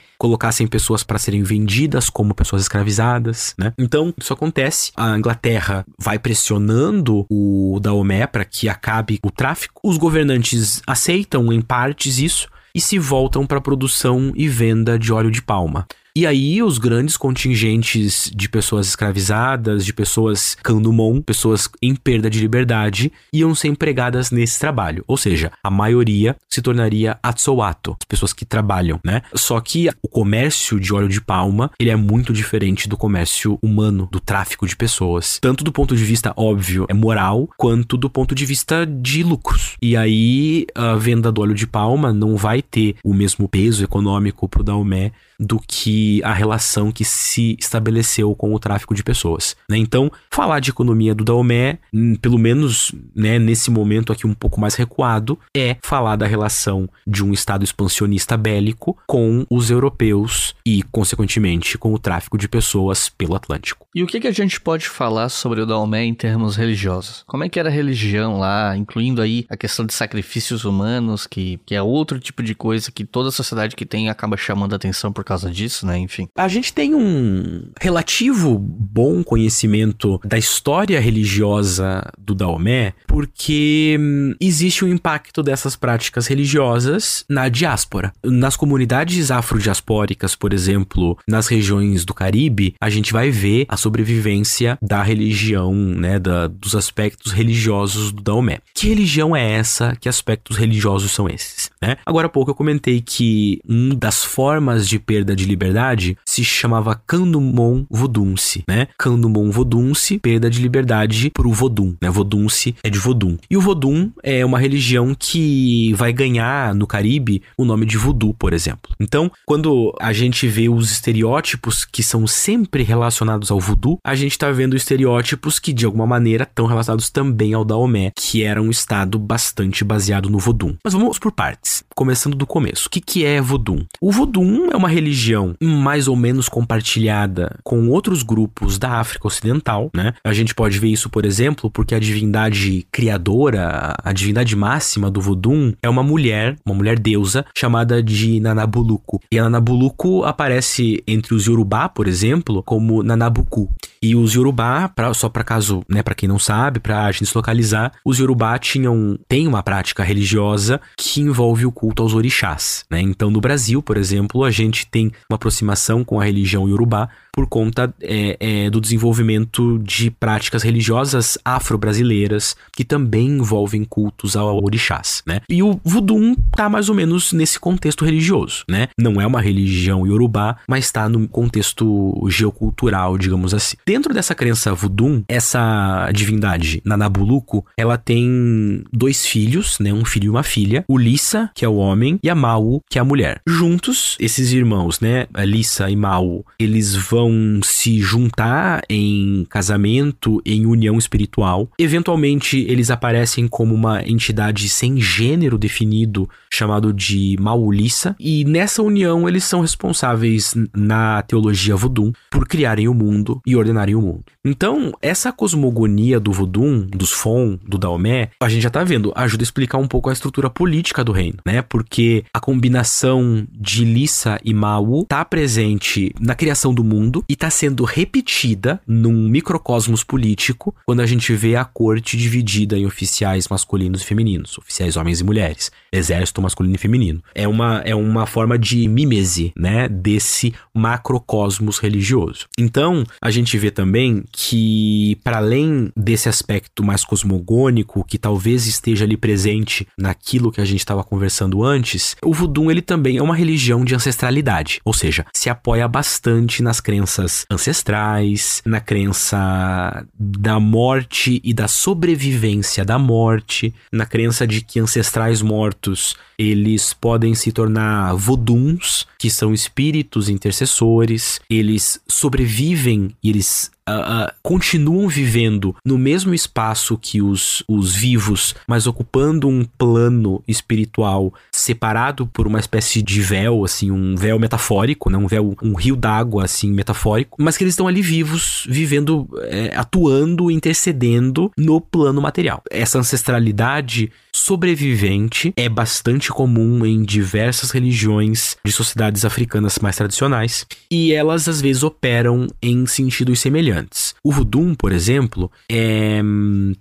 [0.50, 3.72] colocassem pessoas para serem vendidas como pessoas escravizadas, né?
[3.78, 4.91] Então, isso acontece.
[4.95, 9.80] A Inglaterra vai pressionando o Daomé para que acabe o tráfico.
[9.84, 15.14] Os governantes aceitam em partes isso e se voltam para a produção e venda de
[15.14, 15.88] óleo de palma.
[16.16, 22.39] E aí os grandes contingentes de pessoas escravizadas, de pessoas candumon, pessoas em perda de
[22.39, 25.03] liberdade, iam ser empregadas nesse trabalho.
[25.07, 29.22] Ou seja, a maioria se tornaria atsoato, as pessoas que trabalham, né?
[29.36, 34.07] Só que o comércio de óleo de palma, ele é muito diferente do comércio humano,
[34.12, 35.39] do tráfico de pessoas.
[35.41, 39.76] Tanto do ponto de vista óbvio, é moral, quanto do ponto de vista de lucros.
[39.82, 44.47] E aí a venda do óleo de palma não vai ter o mesmo peso econômico
[44.47, 49.56] pro Daomé do que a relação que se estabeleceu com o tráfico de pessoas.
[49.70, 49.78] Né?
[49.78, 54.60] Então, falar de economia do Daomé, hum, pelo menos né, nesse momento aqui um pouco
[54.60, 60.84] mais recuado, é falar da relação de um Estado expansionista bélico com os europeus e,
[60.84, 63.88] consequentemente, com o tráfico de pessoas pelo Atlântico.
[63.96, 67.24] E o que, que a gente pode falar sobre o Daomé em termos religiosos?
[67.26, 71.60] Como é que era a religião lá, incluindo aí a questão de sacrifícios humanos, que,
[71.66, 75.24] que é outro tipo de coisa que toda sociedade que tem acaba chamando atenção por
[75.30, 75.98] causa disso, né?
[75.98, 76.28] Enfim.
[76.38, 84.84] A gente tem um relativo bom conhecimento da história religiosa do Daomé, porque hum, existe
[84.84, 88.12] o um impacto dessas práticas religiosas na diáspora.
[88.24, 94.78] Nas comunidades afrodiaspóricas, por exemplo, nas regiões do Caribe, a gente vai ver a sobrevivência
[94.82, 98.60] da religião, né, da, dos aspectos religiosos do Daomé.
[98.74, 99.96] Que religião é essa?
[100.00, 101.70] Que aspectos religiosos são esses?
[101.82, 101.98] Né?
[102.06, 106.96] Agora há pouco eu comentei que uma das formas de perda de liberdade se chamava
[106.96, 108.88] Candumon Vodunce, né?
[108.98, 112.10] Candumon Vodunce, perda de liberdade pro Vodun, né?
[112.10, 113.38] Vodunce é de Vodun.
[113.50, 118.34] E o Vodun é uma religião que vai ganhar no Caribe o nome de Voodoo,
[118.34, 118.96] por exemplo.
[118.98, 124.38] Então, quando a gente vê os estereótipos que são sempre relacionados ao Voodoo, a gente
[124.38, 128.70] tá vendo estereótipos que de alguma maneira estão relacionados também ao Daomé, que era um
[128.70, 130.78] estado bastante baseado no Vodun.
[130.82, 132.88] Mas vamos por partes, começando do começo.
[132.88, 133.86] O que, que é Vodun?
[134.00, 139.28] O Vodun é uma religião religião mais ou menos compartilhada com outros grupos da África
[139.28, 140.14] Ocidental, né?
[140.24, 145.20] A gente pode ver isso, por exemplo, porque a divindade criadora, a divindade máxima do
[145.20, 149.20] Vodun é uma mulher, uma mulher deusa chamada de Nanabuluku.
[149.32, 153.70] E a Nanabuluku aparece entre os Yorubá, por exemplo, como Nanabuku.
[154.01, 157.26] E os Yorubá, pra, só para caso, né, para quem não sabe, para a gente
[157.26, 162.86] se localizar, os Yorubá tinham tem uma prática religiosa que envolve o culto aos orixás,
[162.89, 163.01] né?
[163.01, 164.99] Então, no Brasil, por exemplo, a gente tem
[165.30, 171.38] uma aproximação com a religião Yorubá por conta é, é, do desenvolvimento de práticas religiosas
[171.44, 175.42] afro-brasileiras que também envolvem cultos ao orixás, né?
[175.50, 178.88] E o voodoo tá mais ou menos nesse contexto religioso, né?
[178.98, 183.78] Não é uma religião Yorubá, mas está no contexto geocultural, digamos assim.
[183.86, 189.94] Dentro dessa crença voodoo, essa divindade Nanabuluco, ela tem dois filhos, né?
[189.94, 192.98] Um filho e uma filha, o Lissa, que é o homem, e a Mau, que
[192.98, 193.42] é a mulher.
[193.48, 195.28] Juntos, esses irmãos, né?
[195.46, 197.29] Lissa e Mau, eles vão
[197.64, 201.70] se juntar em casamento, em união espiritual.
[201.78, 209.28] Eventualmente, eles aparecem como uma entidade sem gênero definido, chamado de Maulissa, e nessa união
[209.28, 214.24] eles são responsáveis na teologia voodoo por criarem o mundo e ordenarem o mundo.
[214.44, 219.44] Então, essa cosmogonia do voodoo, dos Fon, do Daomé, a gente já tá vendo, ajuda
[219.44, 221.62] a explicar um pouco a estrutura política do reino, né?
[221.62, 227.34] Porque a combinação de Lissa e Mau tá presente na criação do mundo acontecendo e
[227.34, 233.47] está sendo repetida num microcosmos político quando a gente vê a corte dividida em oficiais
[233.47, 237.22] masculinos e femininos, oficiais homens e mulheres, exército masculino e feminino.
[237.34, 242.47] É uma, é uma forma de mímese, né, desse macrocosmos religioso.
[242.57, 249.05] Então, a gente vê também que, para além desse aspecto mais cosmogônico, que talvez esteja
[249.05, 253.36] ali presente naquilo que a gente estava conversando antes, o voodoo ele também é uma
[253.36, 261.41] religião de ancestralidade, ou seja, se apoia bastante nas crenças ancestrais, na crença da morte
[261.43, 268.14] e da sobrevivência da morte, na crença de que ancestrais mortos eles podem se tornar
[268.16, 276.98] voduns, que são espíritos intercessores, eles sobrevivem e eles uh, continuam vivendo no mesmo espaço
[276.98, 283.64] que os, os vivos, mas ocupando um plano espiritual separado por uma espécie de véu,
[283.64, 285.18] assim, um véu metafórico, né?
[285.18, 289.76] Um véu, um rio d'água, assim, metafórico, mas que eles estão ali vivos, vivendo, é,
[289.76, 292.62] atuando, intercedendo no plano material.
[292.70, 301.14] Essa ancestralidade sobrevivente é bastante comum em diversas religiões de sociedades africanas mais tradicionais e
[301.14, 303.79] elas às vezes operam em sentidos semelhantes.
[304.24, 306.22] O voodoo, por exemplo, é,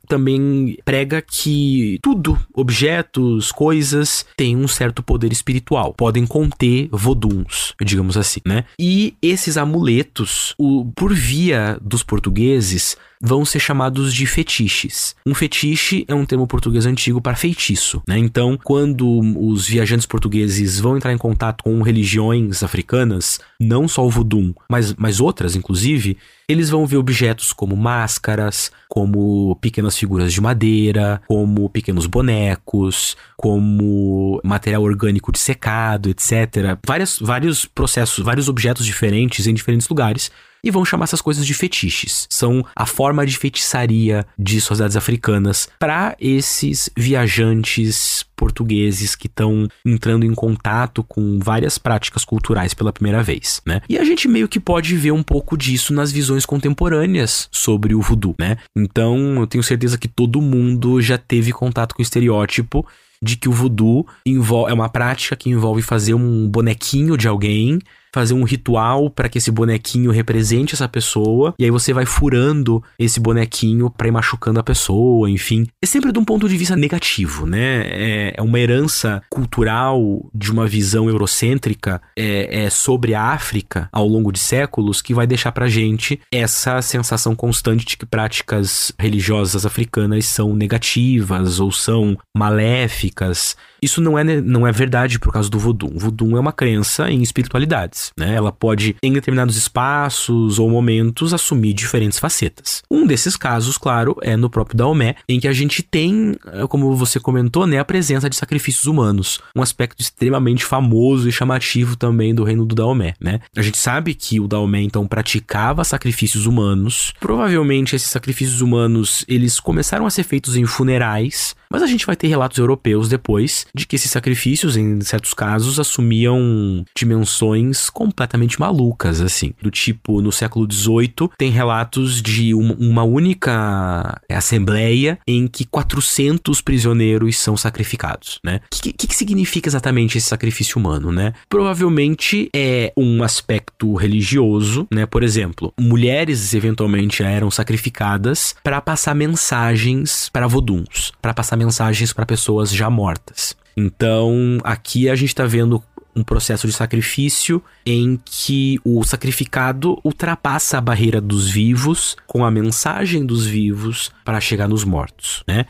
[0.07, 8.16] também prega que tudo, objetos, coisas, têm um certo poder espiritual, podem conter voduns, digamos
[8.16, 8.64] assim, né?
[8.78, 15.14] E esses amuletos, o, por via dos portugueses, vão ser chamados de fetiches.
[15.26, 18.18] Um fetiche é um termo português antigo para feitiço, né?
[18.18, 24.10] Então, quando os viajantes portugueses vão entrar em contato com religiões africanas, não só o
[24.10, 26.16] voodoo, mas, mas outras inclusive,
[26.48, 34.40] eles vão ver objetos como máscaras, como pequenas figuras de madeira, como pequenos bonecos, como
[34.42, 36.78] material orgânico de secado, etc.
[36.86, 40.30] Várias, vários processos, vários objetos diferentes em diferentes lugares
[40.62, 42.26] e vão chamar essas coisas de fetiches.
[42.30, 50.24] São a forma de feitiçaria de sociedades africanas para esses viajantes portugueses que estão entrando
[50.24, 53.80] em contato com várias práticas culturais pela primeira vez, né?
[53.88, 58.00] E a gente meio que pode ver um pouco disso nas visões contemporâneas sobre o
[58.00, 58.56] voodoo, né?
[58.76, 62.86] Então, eu tenho certeza que todo mundo já teve contato com o estereótipo
[63.20, 67.80] de que o voodoo é uma prática que envolve fazer um bonequinho de alguém
[68.12, 72.82] fazer um ritual para que esse bonequinho represente essa pessoa, e aí você vai furando
[72.98, 75.66] esse bonequinho para ir machucando a pessoa, enfim.
[75.82, 77.82] É sempre de um ponto de vista negativo, né?
[77.86, 84.06] É, é uma herança cultural de uma visão eurocêntrica é, é, sobre a África ao
[84.06, 89.64] longo de séculos que vai deixar pra gente essa sensação constante de que práticas religiosas
[89.64, 93.56] africanas são negativas ou são maléficas.
[93.80, 95.92] Isso não é, não é verdade por causa do voodoo.
[95.94, 98.34] O voodoo é uma crença em espiritualidades, né?
[98.34, 102.82] Ela pode, em determinados espaços ou momentos, assumir diferentes facetas.
[102.90, 106.94] Um desses casos, claro, é no próprio Daomé, em que a gente tem, eh, como
[106.94, 112.34] você comentou, né, a presença de sacrifícios humanos, um aspecto extremamente famoso e chamativo também
[112.34, 113.40] do reino do Daomé, né?
[113.56, 117.12] A gente sabe que o Daomé então praticava sacrifícios humanos.
[117.20, 122.16] Provavelmente esses sacrifícios humanos, eles começaram a ser feitos em funerais, mas a gente vai
[122.16, 129.20] ter relatos europeus depois de que esses sacrifícios, em certos casos, assumiam dimensões completamente malucas,
[129.20, 129.52] assim.
[129.60, 137.38] Do tipo, no século XVIII, tem relatos de uma, única assembleia em que 400 prisioneiros
[137.38, 138.60] são sacrificados, né?
[138.72, 141.32] O que, que, que significa exatamente esse sacrifício humano, né?
[141.48, 145.06] Provavelmente é um aspecto religioso, né?
[145.06, 152.24] Por exemplo, mulheres eventualmente eram sacrificadas para passar mensagens para voduns, para passar mensagens para
[152.24, 153.56] pessoas já mortas.
[153.76, 155.82] Então, aqui a gente está vendo
[156.18, 162.50] um processo de sacrifício em que o sacrificado ultrapassa a barreira dos vivos com a
[162.50, 165.66] mensagem dos vivos para chegar nos mortos, né?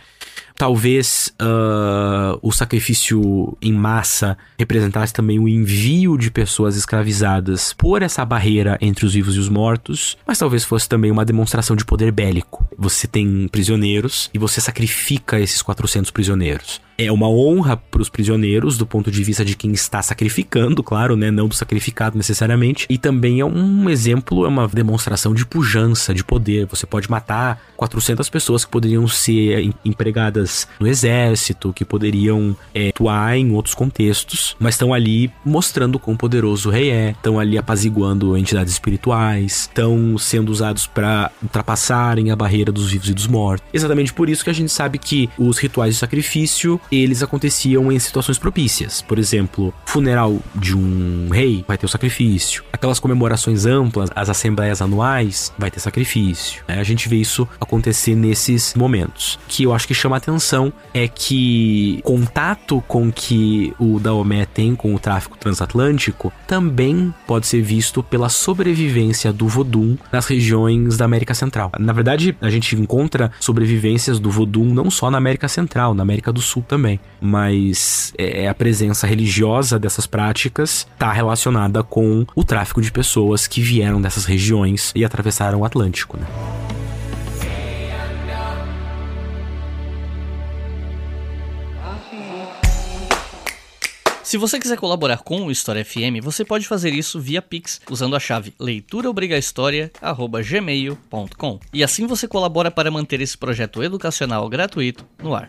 [0.59, 8.25] Talvez uh, o sacrifício em massa representasse também o envio de pessoas escravizadas por essa
[8.25, 12.11] barreira entre os vivos e os mortos, mas talvez fosse também uma demonstração de poder
[12.11, 12.67] bélico.
[12.77, 18.77] Você tem prisioneiros e você sacrifica esses 400 prisioneiros é uma honra para os prisioneiros
[18.77, 22.99] do ponto de vista de quem está sacrificando, claro, né, não do sacrificado necessariamente, e
[22.99, 26.67] também é um exemplo, é uma demonstração de pujança, de poder.
[26.67, 33.37] Você pode matar 400 pessoas que poderiam ser empregadas no exército, que poderiam é, atuar
[33.37, 38.37] em outros contextos, mas estão ali mostrando quão poderoso o rei é, estão ali apaziguando
[38.37, 43.69] entidades espirituais, estão sendo usados para ultrapassarem a barreira dos vivos e dos mortos.
[43.73, 47.99] Exatamente por isso que a gente sabe que os rituais de sacrifício eles aconteciam em
[47.99, 49.03] situações propícias.
[49.03, 52.65] Por exemplo, funeral de um rei vai ter o sacrifício.
[52.73, 56.63] Aquelas comemorações amplas, as assembleias anuais, vai ter sacrifício.
[56.67, 56.79] Né?
[56.79, 59.35] A gente vê isso acontecer nesses momentos.
[59.35, 64.75] O que eu acho que chama atenção é que contato com que o Daomé tem
[64.75, 71.05] com o tráfico transatlântico também pode ser visto pela sobrevivência do Vodun nas regiões da
[71.05, 71.73] América Central.
[71.79, 76.33] Na verdade, a gente encontra sobrevivências do Vodun não só na América Central, na América
[76.33, 76.78] do Sul também,
[77.21, 83.47] mas é, é a presença religiosa dessas práticas está relacionada com o tráfico de pessoas
[83.47, 86.17] que vieram dessas regiões e atravessaram o Atlântico.
[86.17, 86.27] Né?
[94.29, 98.15] Se você quiser colaborar com o História FM, você pode fazer isso via Pix usando
[98.15, 101.61] a chave leituraobrigahistoria@gmail.com.
[101.73, 105.49] E assim você colabora para manter esse projeto educacional gratuito no ar.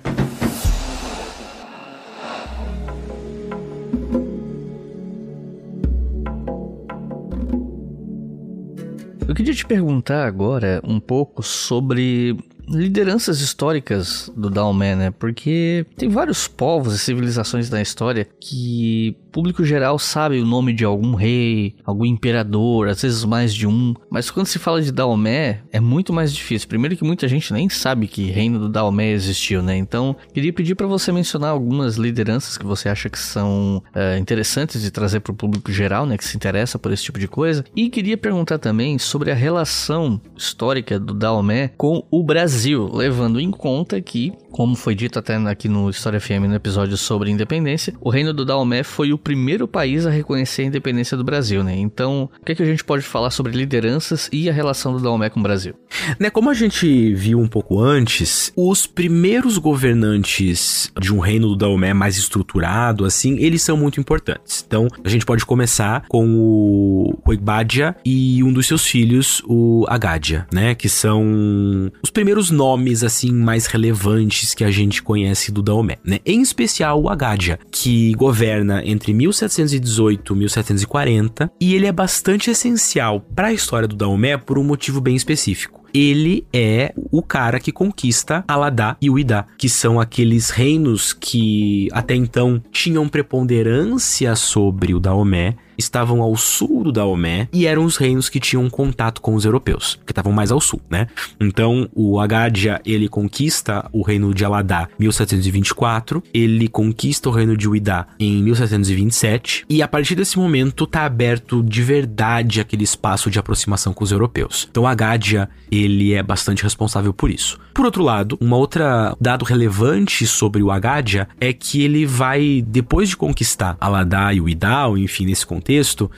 [9.30, 12.36] Eu queria te perguntar agora um pouco sobre
[12.68, 15.12] lideranças históricas do Daomé, né?
[15.12, 20.84] Porque tem vários povos e civilizações da história que público geral sabe o nome de
[20.84, 23.94] algum rei, algum imperador, às vezes mais de um.
[24.10, 26.68] Mas quando se fala de Daomé, é muito mais difícil.
[26.68, 29.78] Primeiro que muita gente nem sabe que reino do Daomé existiu, né?
[29.78, 34.82] Então, queria pedir para você mencionar algumas lideranças que você acha que são é, interessantes
[34.82, 36.18] de trazer para o público geral, né?
[36.18, 37.64] Que se interessa por esse tipo de coisa.
[37.76, 42.90] E queria perguntar também sobre a relação histórica do Daomé com o Brasil.
[42.92, 47.30] Levando em conta que, como foi dito até aqui no História FM no episódio sobre
[47.30, 51.64] independência, o reino do Daomé foi o primeiro país a reconhecer a independência do Brasil,
[51.64, 51.76] né?
[51.78, 55.02] Então, o que, é que a gente pode falar sobre lideranças e a relação do
[55.02, 55.74] Daomé com o Brasil?
[56.20, 61.56] Né, como a gente viu um pouco antes, os primeiros governantes de um reino do
[61.56, 64.64] Daomé mais estruturado, assim, eles são muito importantes.
[64.66, 70.48] Então, a gente pode começar com o Oigbadia e um dos seus filhos, o Agadia,
[70.52, 70.76] né?
[70.76, 76.20] Que são os primeiros nomes assim mais relevantes que a gente conhece do Daomé, né?
[76.26, 83.22] Em especial o Agadia, que governa entre 1718 e 1740, e ele é bastante essencial
[83.36, 85.80] para a história do Daomé por um motivo bem específico.
[85.94, 92.16] Ele é o cara que conquista Aladá e Uidá, que são aqueles reinos que até
[92.16, 98.30] então tinham preponderância sobre o Daomé estavam ao sul do Daomé e eram os reinos
[98.30, 101.08] que tinham contato com os europeus, que estavam mais ao sul, né?
[101.40, 107.56] Então, o Agadia, ele conquista o reino de Aladá em 1724, ele conquista o reino
[107.58, 113.32] de Uidá em 1727, e a partir desse momento tá aberto de verdade aquele espaço
[113.32, 114.68] de aproximação com os europeus.
[114.70, 117.60] Então, Agadia, ele é bastante responsável por isso.
[117.74, 123.08] Por outro lado, uma outra dado relevante sobre o Agadia é que ele vai, depois
[123.10, 125.69] de conquistar Aladá e Uidá, enfim, nesse contexto,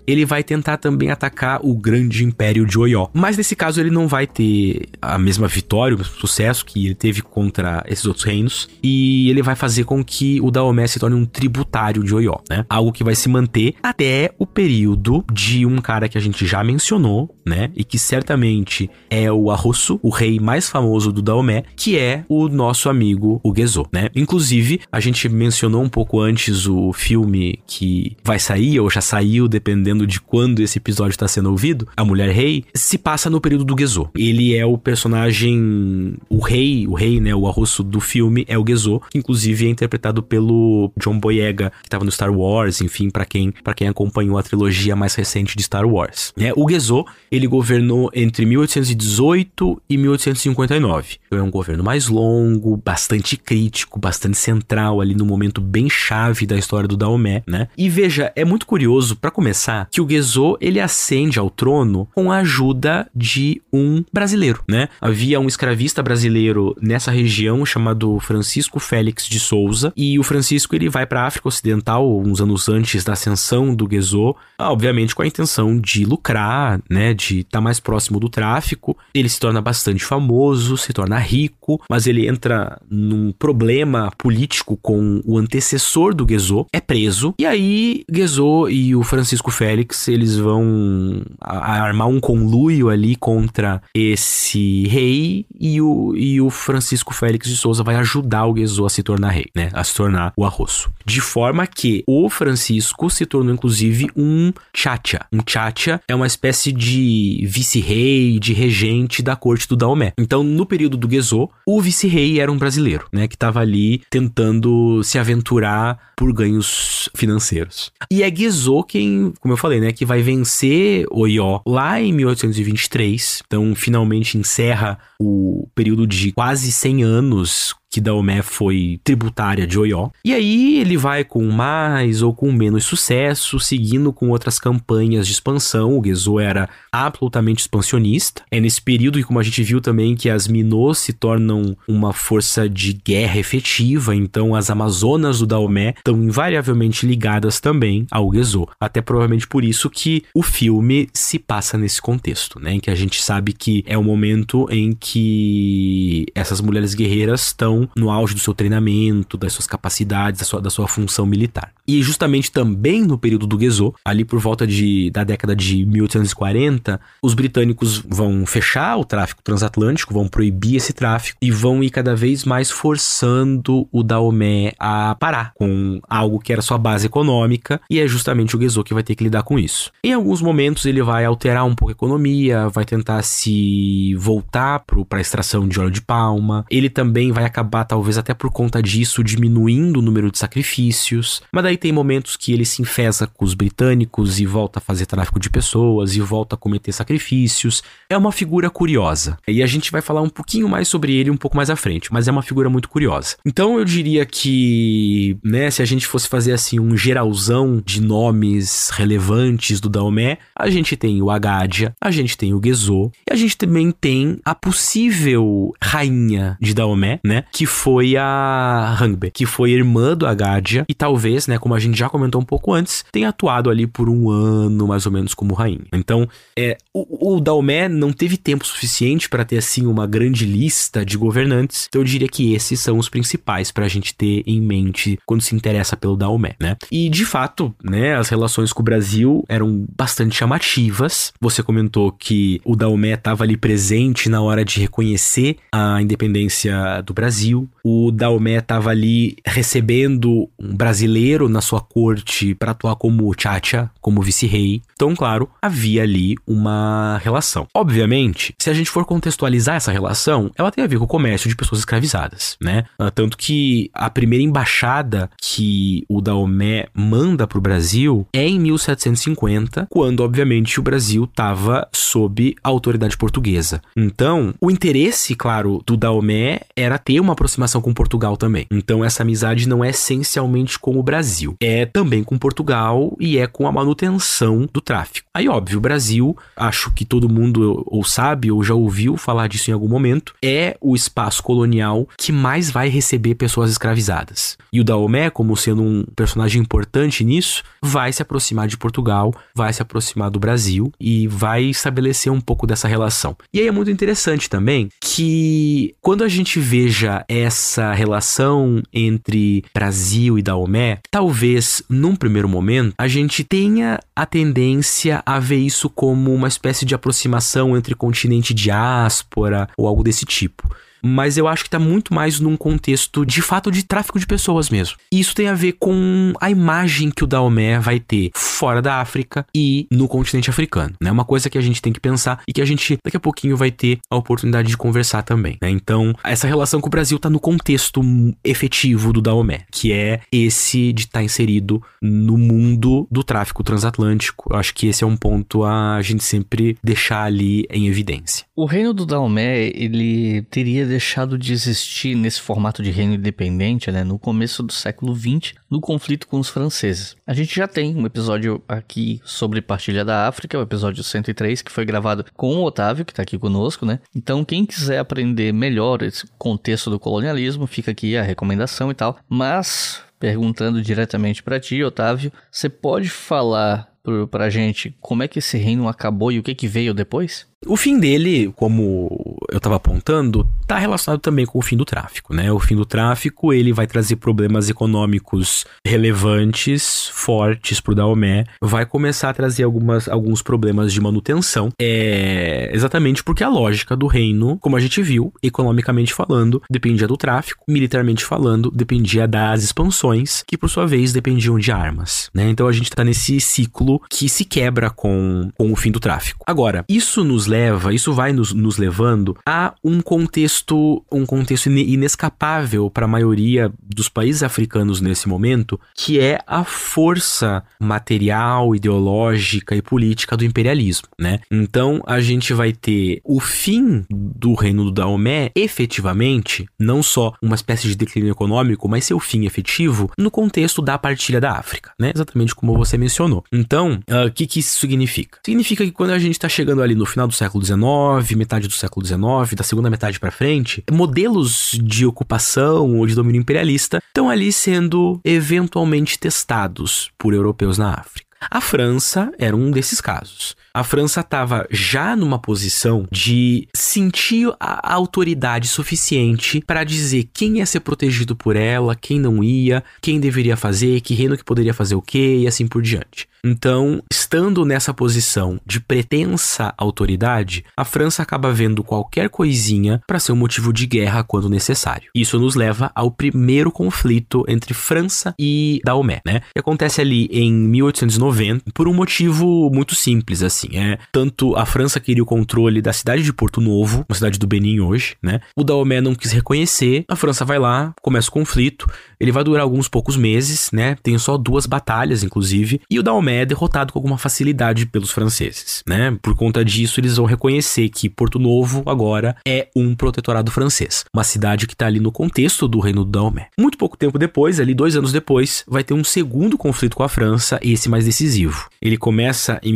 [0.07, 3.07] ele vai tentar também atacar o grande império de Oió.
[3.13, 6.95] Mas nesse caso ele não vai ter a mesma vitória, o mesmo sucesso que ele
[6.95, 11.15] teve contra esses outros reinos, e ele vai fazer com que o Daomé se torne
[11.15, 12.65] um tributário de Oió, né?
[12.69, 16.63] Algo que vai se manter até o período de um cara que a gente já
[16.63, 17.71] mencionou, né?
[17.75, 22.47] E que certamente é o Arrosso, o rei mais famoso do Daomé, que é o
[22.47, 24.09] nosso amigo o Gezo, né?
[24.15, 29.40] Inclusive, a gente mencionou um pouco antes o filme que vai sair ou já saiu
[29.47, 33.65] dependendo de quando esse episódio está sendo ouvido, a Mulher Rei, se passa no período
[33.65, 34.09] do Gezo.
[34.15, 38.65] Ele é o personagem, o rei, o rei, né, o arroço do filme é o
[38.65, 43.25] Gezo, que inclusive é interpretado pelo John Boyega, que estava no Star Wars, enfim, para
[43.25, 46.33] quem, quem acompanhou a trilogia mais recente de Star Wars.
[46.37, 51.17] É, o Gezo, ele governou entre 1818 e 1859.
[51.27, 56.45] Então é um governo mais longo, bastante crítico, bastante central ali no momento bem chave
[56.45, 57.67] da história do Daomé, né?
[57.77, 62.31] E veja, é muito curioso para começar, que o Gezo ele ascende ao trono com
[62.31, 64.89] a ajuda de um brasileiro, né?
[64.99, 70.89] Havia um escravista brasileiro nessa região chamado Francisco Félix de Souza, e o Francisco ele
[70.89, 75.27] vai para a África Ocidental uns anos antes da ascensão do Gezo, obviamente com a
[75.27, 78.97] intenção de lucrar, né, de estar tá mais próximo do tráfico.
[79.13, 85.21] Ele se torna bastante famoso, se torna rico, mas ele entra num problema político com
[85.25, 91.21] o antecessor do Gezo, é preso, e aí Gezo e o Francisco Félix, eles vão
[91.41, 97.83] armar um conluio ali contra esse rei e o, e o Francisco Félix de Souza
[97.83, 99.69] vai ajudar o Guizot a se tornar rei, né?
[99.73, 100.89] A se tornar o arroço.
[101.05, 105.25] De forma que o Francisco se tornou inclusive um chacha.
[105.29, 110.13] Um chacha é uma espécie de vice-rei, de regente da corte do Daomé.
[110.17, 115.03] Então, no período do Gezo, o vice-rei era um brasileiro, né, que estava ali tentando
[115.03, 117.91] se aventurar por ganhos financeiros.
[118.11, 123.41] E é Gezo quem, como eu falei, né, que vai vencer Oió lá em 1823.
[123.47, 130.09] Então, finalmente encerra o período de quase 100 anos que Daomé foi tributária de Oió.
[130.23, 135.33] E aí ele vai com mais ou com menos sucesso, seguindo com outras campanhas de
[135.33, 135.99] expansão.
[135.99, 138.43] O Gezo era absolutamente expansionista.
[138.49, 142.13] É nesse período que, como a gente viu também, que as Minôs se tornam uma
[142.13, 144.15] força de guerra efetiva.
[144.15, 148.67] Então as Amazonas do Daomé estão invariavelmente ligadas também ao Gezo.
[148.79, 152.75] Até provavelmente por isso que o filme se passa nesse contexto, né?
[152.75, 157.80] Em que a gente sabe que é o momento em que essas mulheres guerreiras estão
[157.95, 161.71] no auge do seu treinamento, das suas capacidades, da sua, da sua função militar.
[161.87, 166.99] E justamente também no período do Gezo, ali por volta de, da década de 1840,
[167.21, 172.15] os britânicos vão fechar o tráfico transatlântico, vão proibir esse tráfico e vão ir cada
[172.15, 177.99] vez mais forçando o Daomé a parar com algo que era sua base econômica e
[177.99, 179.91] é justamente o Gezo que vai ter que lidar com isso.
[180.03, 185.17] Em alguns momentos ele vai alterar um pouco a economia, vai tentar se voltar para
[185.17, 188.83] a extração de óleo de palma, ele também vai acabar acabar, talvez até por conta
[188.83, 191.41] disso, diminuindo o número de sacrifícios.
[191.51, 195.05] Mas daí tem momentos que ele se enfesa com os britânicos e volta a fazer
[195.05, 197.81] tráfico de pessoas e volta a cometer sacrifícios.
[198.09, 199.37] É uma figura curiosa.
[199.47, 202.11] E a gente vai falar um pouquinho mais sobre ele um pouco mais à frente,
[202.11, 203.37] mas é uma figura muito curiosa.
[203.45, 208.89] Então eu diria que, né, se a gente fosse fazer assim um geralzão de nomes
[208.89, 213.35] relevantes do Daomé, a gente tem o Agadia, a gente tem o Gezo, e a
[213.35, 219.71] gente também tem a possível rainha de Daomé, né, que foi a Hangbe, que foi
[219.71, 223.29] irmã do Agadia e talvez, né, como a gente já comentou um pouco antes, tenha
[223.29, 225.81] atuado ali por um ano mais ou menos como rainha.
[225.93, 226.27] Então,
[226.57, 231.17] é, o, o Daomé não teve tempo suficiente para ter assim uma grande lista de
[231.17, 231.87] governantes.
[231.87, 235.41] Então eu diria que esses são os principais para a gente ter em mente quando
[235.41, 236.77] se interessa pelo Daomé, né?
[236.91, 241.33] E de fato, né, as relações com o Brasil eram bastante chamativas.
[241.39, 247.13] Você comentou que o Daomé estava ali presente na hora de reconhecer a independência do
[247.13, 247.69] Brasil Brasil.
[247.83, 254.21] O Daomé estava ali recebendo um brasileiro na sua corte para atuar como Chacha, como
[254.21, 254.81] vice-rei.
[254.93, 257.67] Então, claro, havia ali uma relação.
[257.73, 261.49] Obviamente, se a gente for contextualizar essa relação, ela tem a ver com o comércio
[261.49, 262.85] de pessoas escravizadas, né?
[262.99, 268.59] Ah, tanto que a primeira embaixada que o Daomé manda para o Brasil é em
[268.59, 273.81] 1750, quando, obviamente, o Brasil estava sob a autoridade portuguesa.
[273.97, 278.67] Então, o interesse, claro, do Daomé era ter uma aproximação com Portugal também.
[278.71, 283.47] Então essa amizade não é essencialmente com o Brasil, é também com Portugal e é
[283.47, 285.27] com a manutenção do tráfico.
[285.33, 289.69] Aí óbvio, o Brasil, acho que todo mundo ou sabe ou já ouviu falar disso
[289.69, 294.57] em algum momento, é o espaço colonial que mais vai receber pessoas escravizadas.
[294.73, 299.71] E o Daomé, como sendo um personagem importante nisso, vai se aproximar de Portugal, vai
[299.73, 303.35] se aproximar do Brasil e vai estabelecer um pouco dessa relação.
[303.53, 310.37] E aí é muito interessante também que quando a gente veja essa relação entre Brasil
[310.37, 316.33] e Daomé, talvez num primeiro momento a gente tenha a tendência a ver isso como
[316.33, 320.69] uma espécie de aproximação entre continente diáspora ou algo desse tipo
[321.03, 324.69] mas eu acho que tá muito mais num contexto de fato de tráfico de pessoas
[324.69, 324.97] mesmo.
[325.11, 329.01] E isso tem a ver com a imagem que o Daomé vai ter fora da
[329.01, 331.11] África e no continente africano, né?
[331.11, 333.57] Uma coisa que a gente tem que pensar e que a gente daqui a pouquinho
[333.57, 335.69] vai ter a oportunidade de conversar também, né?
[335.69, 338.01] Então, essa relação com o Brasil tá no contexto
[338.43, 344.51] efetivo do Daomé, que é esse de estar tá inserido no mundo do tráfico transatlântico.
[344.51, 348.45] Eu acho que esse é um ponto a gente sempre deixar ali em evidência.
[348.61, 354.03] O reino do Daomé, ele teria deixado de existir nesse formato de reino independente, né,
[354.03, 357.17] no começo do século XX, no conflito com os franceses.
[357.25, 361.71] A gente já tem um episódio aqui sobre Partilha da África, o episódio 103, que
[361.71, 363.99] foi gravado com o Otávio, que está aqui conosco, né?
[364.15, 369.17] Então, quem quiser aprender melhor esse contexto do colonialismo, fica aqui a recomendação e tal.
[369.27, 373.91] Mas, perguntando diretamente para ti, Otávio, você pode falar
[374.29, 377.49] para a gente como é que esse reino acabou e o que, que veio depois?
[377.67, 382.33] O fim dele, como eu estava apontando, está relacionado também com o fim do tráfico,
[382.33, 382.51] né?
[382.51, 388.83] O fim do tráfico, ele vai trazer problemas econômicos relevantes, fortes para o Daomé, vai
[388.85, 394.57] começar a trazer algumas, alguns problemas de manutenção, é exatamente porque a lógica do reino,
[394.57, 400.57] como a gente viu, economicamente falando, dependia do tráfico, militarmente falando, dependia das expansões, que
[400.57, 402.49] por sua vez dependiam de armas, né?
[402.49, 406.43] Então a gente está nesse ciclo que se quebra com, com o fim do tráfico.
[406.47, 412.89] Agora, isso nos leva, isso vai nos, nos levando a um contexto, um contexto inescapável
[412.89, 419.81] para a maioria dos países africanos nesse momento, que é a força material, ideológica e
[419.81, 421.39] política do imperialismo, né?
[421.51, 427.55] Então a gente vai ter o fim do reino do Daomé efetivamente, não só uma
[427.55, 432.11] espécie de declínio econômico, mas seu fim efetivo no contexto da partilha da África, né?
[432.15, 433.43] Exatamente como você mencionou.
[433.51, 435.39] Então, ah, o uh, que, que isso significa?
[435.45, 438.73] Significa que quando a gente está chegando ali no final do século XIX, metade do
[438.73, 444.29] século XIX, da segunda metade para frente, modelos de ocupação ou de domínio imperialista estão
[444.29, 448.29] ali sendo eventualmente testados por europeus na África.
[448.49, 450.55] A França era um desses casos.
[450.73, 457.65] A França estava já numa posição de sentir a autoridade suficiente para dizer quem ia
[457.65, 461.95] ser protegido por ela, quem não ia, quem deveria fazer, que reino que poderia fazer
[461.95, 463.27] o quê e assim por diante.
[463.43, 470.31] Então, estando nessa posição de pretensa autoridade, a França acaba vendo qualquer coisinha para ser
[470.31, 472.09] um motivo de guerra quando necessário.
[472.13, 476.41] Isso nos leva ao primeiro conflito entre França e Daomé, né?
[476.53, 481.99] Que acontece ali em 1890 por um motivo muito simples assim, é tanto a França
[481.99, 485.41] queria o controle da cidade de Porto Novo, uma cidade do Benin hoje, né?
[485.55, 488.87] O Daomé não quis reconhecer, a França vai lá, começa o conflito,
[489.19, 490.95] ele vai durar alguns poucos meses, né?
[491.01, 495.83] Tem só duas batalhas inclusive, e o Daomé é derrotado com alguma facilidade pelos franceses,
[495.87, 496.17] né?
[496.21, 501.23] Por conta disso, eles vão reconhecer que Porto Novo agora é um protetorado francês, uma
[501.23, 503.49] cidade que está ali no contexto do reino do Daomé.
[503.59, 507.09] Muito pouco tempo depois, ali dois anos depois, vai ter um segundo conflito com a
[507.09, 508.67] França, esse mais decisivo.
[508.81, 509.73] Ele começa em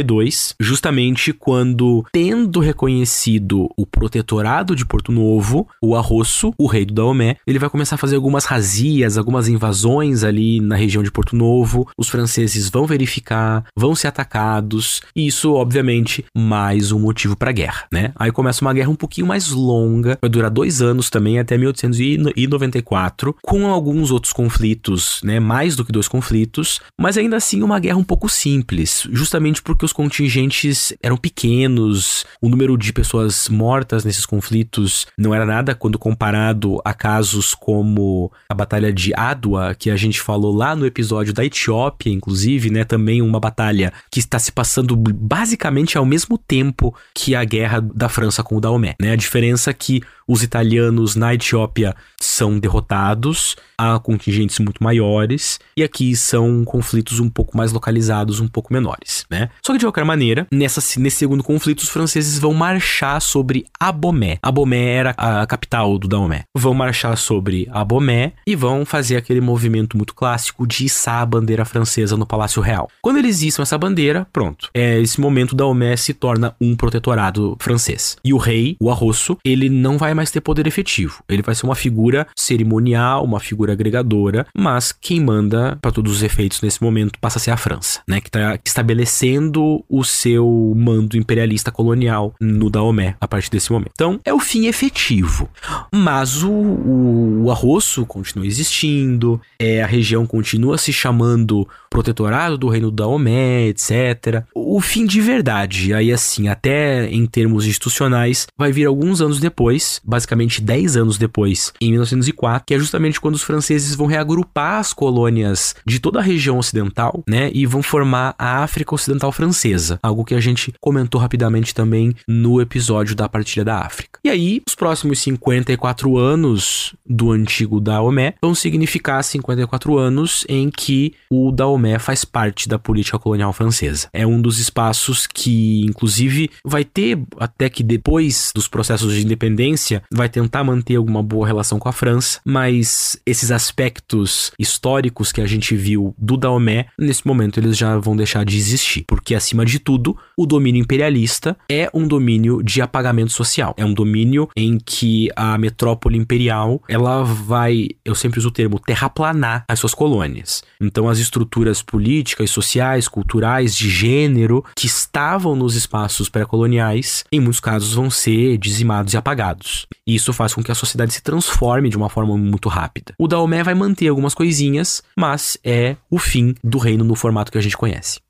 [0.00, 6.94] 1892, justamente quando, tendo reconhecido o protetorado de Porto Novo, o Arrosso, o rei do
[6.94, 11.36] Daomé, ele vai começar a fazer algumas razias, algumas invasões ali na região de Porto
[11.36, 11.88] Novo.
[11.96, 17.86] Os franceses vão verificar, vão ser atacados, e isso, obviamente, mais um motivo para guerra,
[17.92, 18.12] né?
[18.16, 23.36] Aí começa uma guerra um pouquinho mais longa, vai durar dois anos também, até 1894,
[23.42, 25.38] com alguns outros conflitos, né?
[25.40, 29.84] Mais do que dois conflitos, mas ainda assim uma guerra um pouco simples, justamente porque
[29.90, 35.98] os contingentes eram pequenos, o número de pessoas mortas nesses conflitos não era nada quando
[35.98, 41.34] comparado a casos como a Batalha de Adwa, que a gente falou lá no episódio
[41.34, 46.94] da Etiópia, inclusive né, também uma batalha que está se passando basicamente ao mesmo tempo
[47.12, 49.12] que a guerra da França com o Daomé, né?
[49.12, 55.82] A diferença é que os italianos na Etiópia são derrotados, há contingentes muito maiores, e
[55.82, 59.50] aqui são conflitos um pouco mais localizados, um pouco menores, né?
[59.60, 64.38] Só que de qualquer maneira, nessa, nesse segundo conflito, os franceses vão marchar sobre Abomé.
[64.42, 66.44] Abomé era a capital do Daomé.
[66.56, 71.64] Vão marchar sobre Abomé e vão fazer aquele movimento muito clássico de içar a bandeira
[71.64, 72.88] francesa no Palácio Real.
[73.02, 74.70] Quando eles içam essa bandeira, pronto.
[74.74, 78.16] É, esse momento Daomé se torna um protetorado francês.
[78.24, 81.22] E o rei, o Arrosso, ele não vai mais ter poder efetivo.
[81.28, 86.22] Ele vai ser uma figura cerimonial, uma figura agregadora, mas quem manda para todos os
[86.22, 91.16] efeitos nesse momento passa a ser a França, né, que está estabelecendo o seu mando
[91.16, 93.92] imperialista colonial no Daomé a partir desse momento.
[93.94, 95.48] Então, é o fim efetivo.
[95.92, 102.68] Mas o, o, o arroço continua existindo, é, a região continua se chamando protetorado do
[102.68, 104.44] reino Daomé, etc.
[104.54, 110.00] O fim de verdade, aí assim, até em termos institucionais, vai vir alguns anos depois,
[110.04, 114.92] basicamente 10 anos depois, em 1904, que é justamente quando os franceses vão reagrupar as
[114.92, 119.59] colônias de toda a região ocidental, né, e vão formar a África Ocidental Francesa,
[120.02, 124.20] algo que a gente comentou rapidamente também no episódio da partilha da África.
[124.24, 131.14] E aí, os próximos 54 anos do antigo Daomé vão significar 54 anos em que
[131.30, 134.08] o Daomé faz parte da política colonial francesa.
[134.12, 140.02] É um dos espaços que, inclusive, vai ter, até que depois dos processos de independência,
[140.12, 145.46] vai tentar manter alguma boa relação com a França, mas esses aspectos históricos que a
[145.46, 149.80] gente viu do Daomé, nesse momento eles já vão deixar de existir, porque acima de
[149.80, 155.28] tudo, o domínio imperialista é um domínio de apagamento social, é um domínio em que
[155.34, 160.62] a metrópole imperial, ela vai, eu sempre uso o termo terraplanar as suas colônias.
[160.80, 167.60] Então as estruturas políticas, sociais, culturais, de gênero que estavam nos espaços pré-coloniais, em muitos
[167.60, 169.86] casos vão ser dizimados e apagados.
[170.06, 173.14] E isso faz com que a sociedade se transforme de uma forma muito rápida.
[173.18, 177.58] O Daomé vai manter algumas coisinhas, mas é o fim do reino no formato que
[177.58, 178.20] a gente conhece.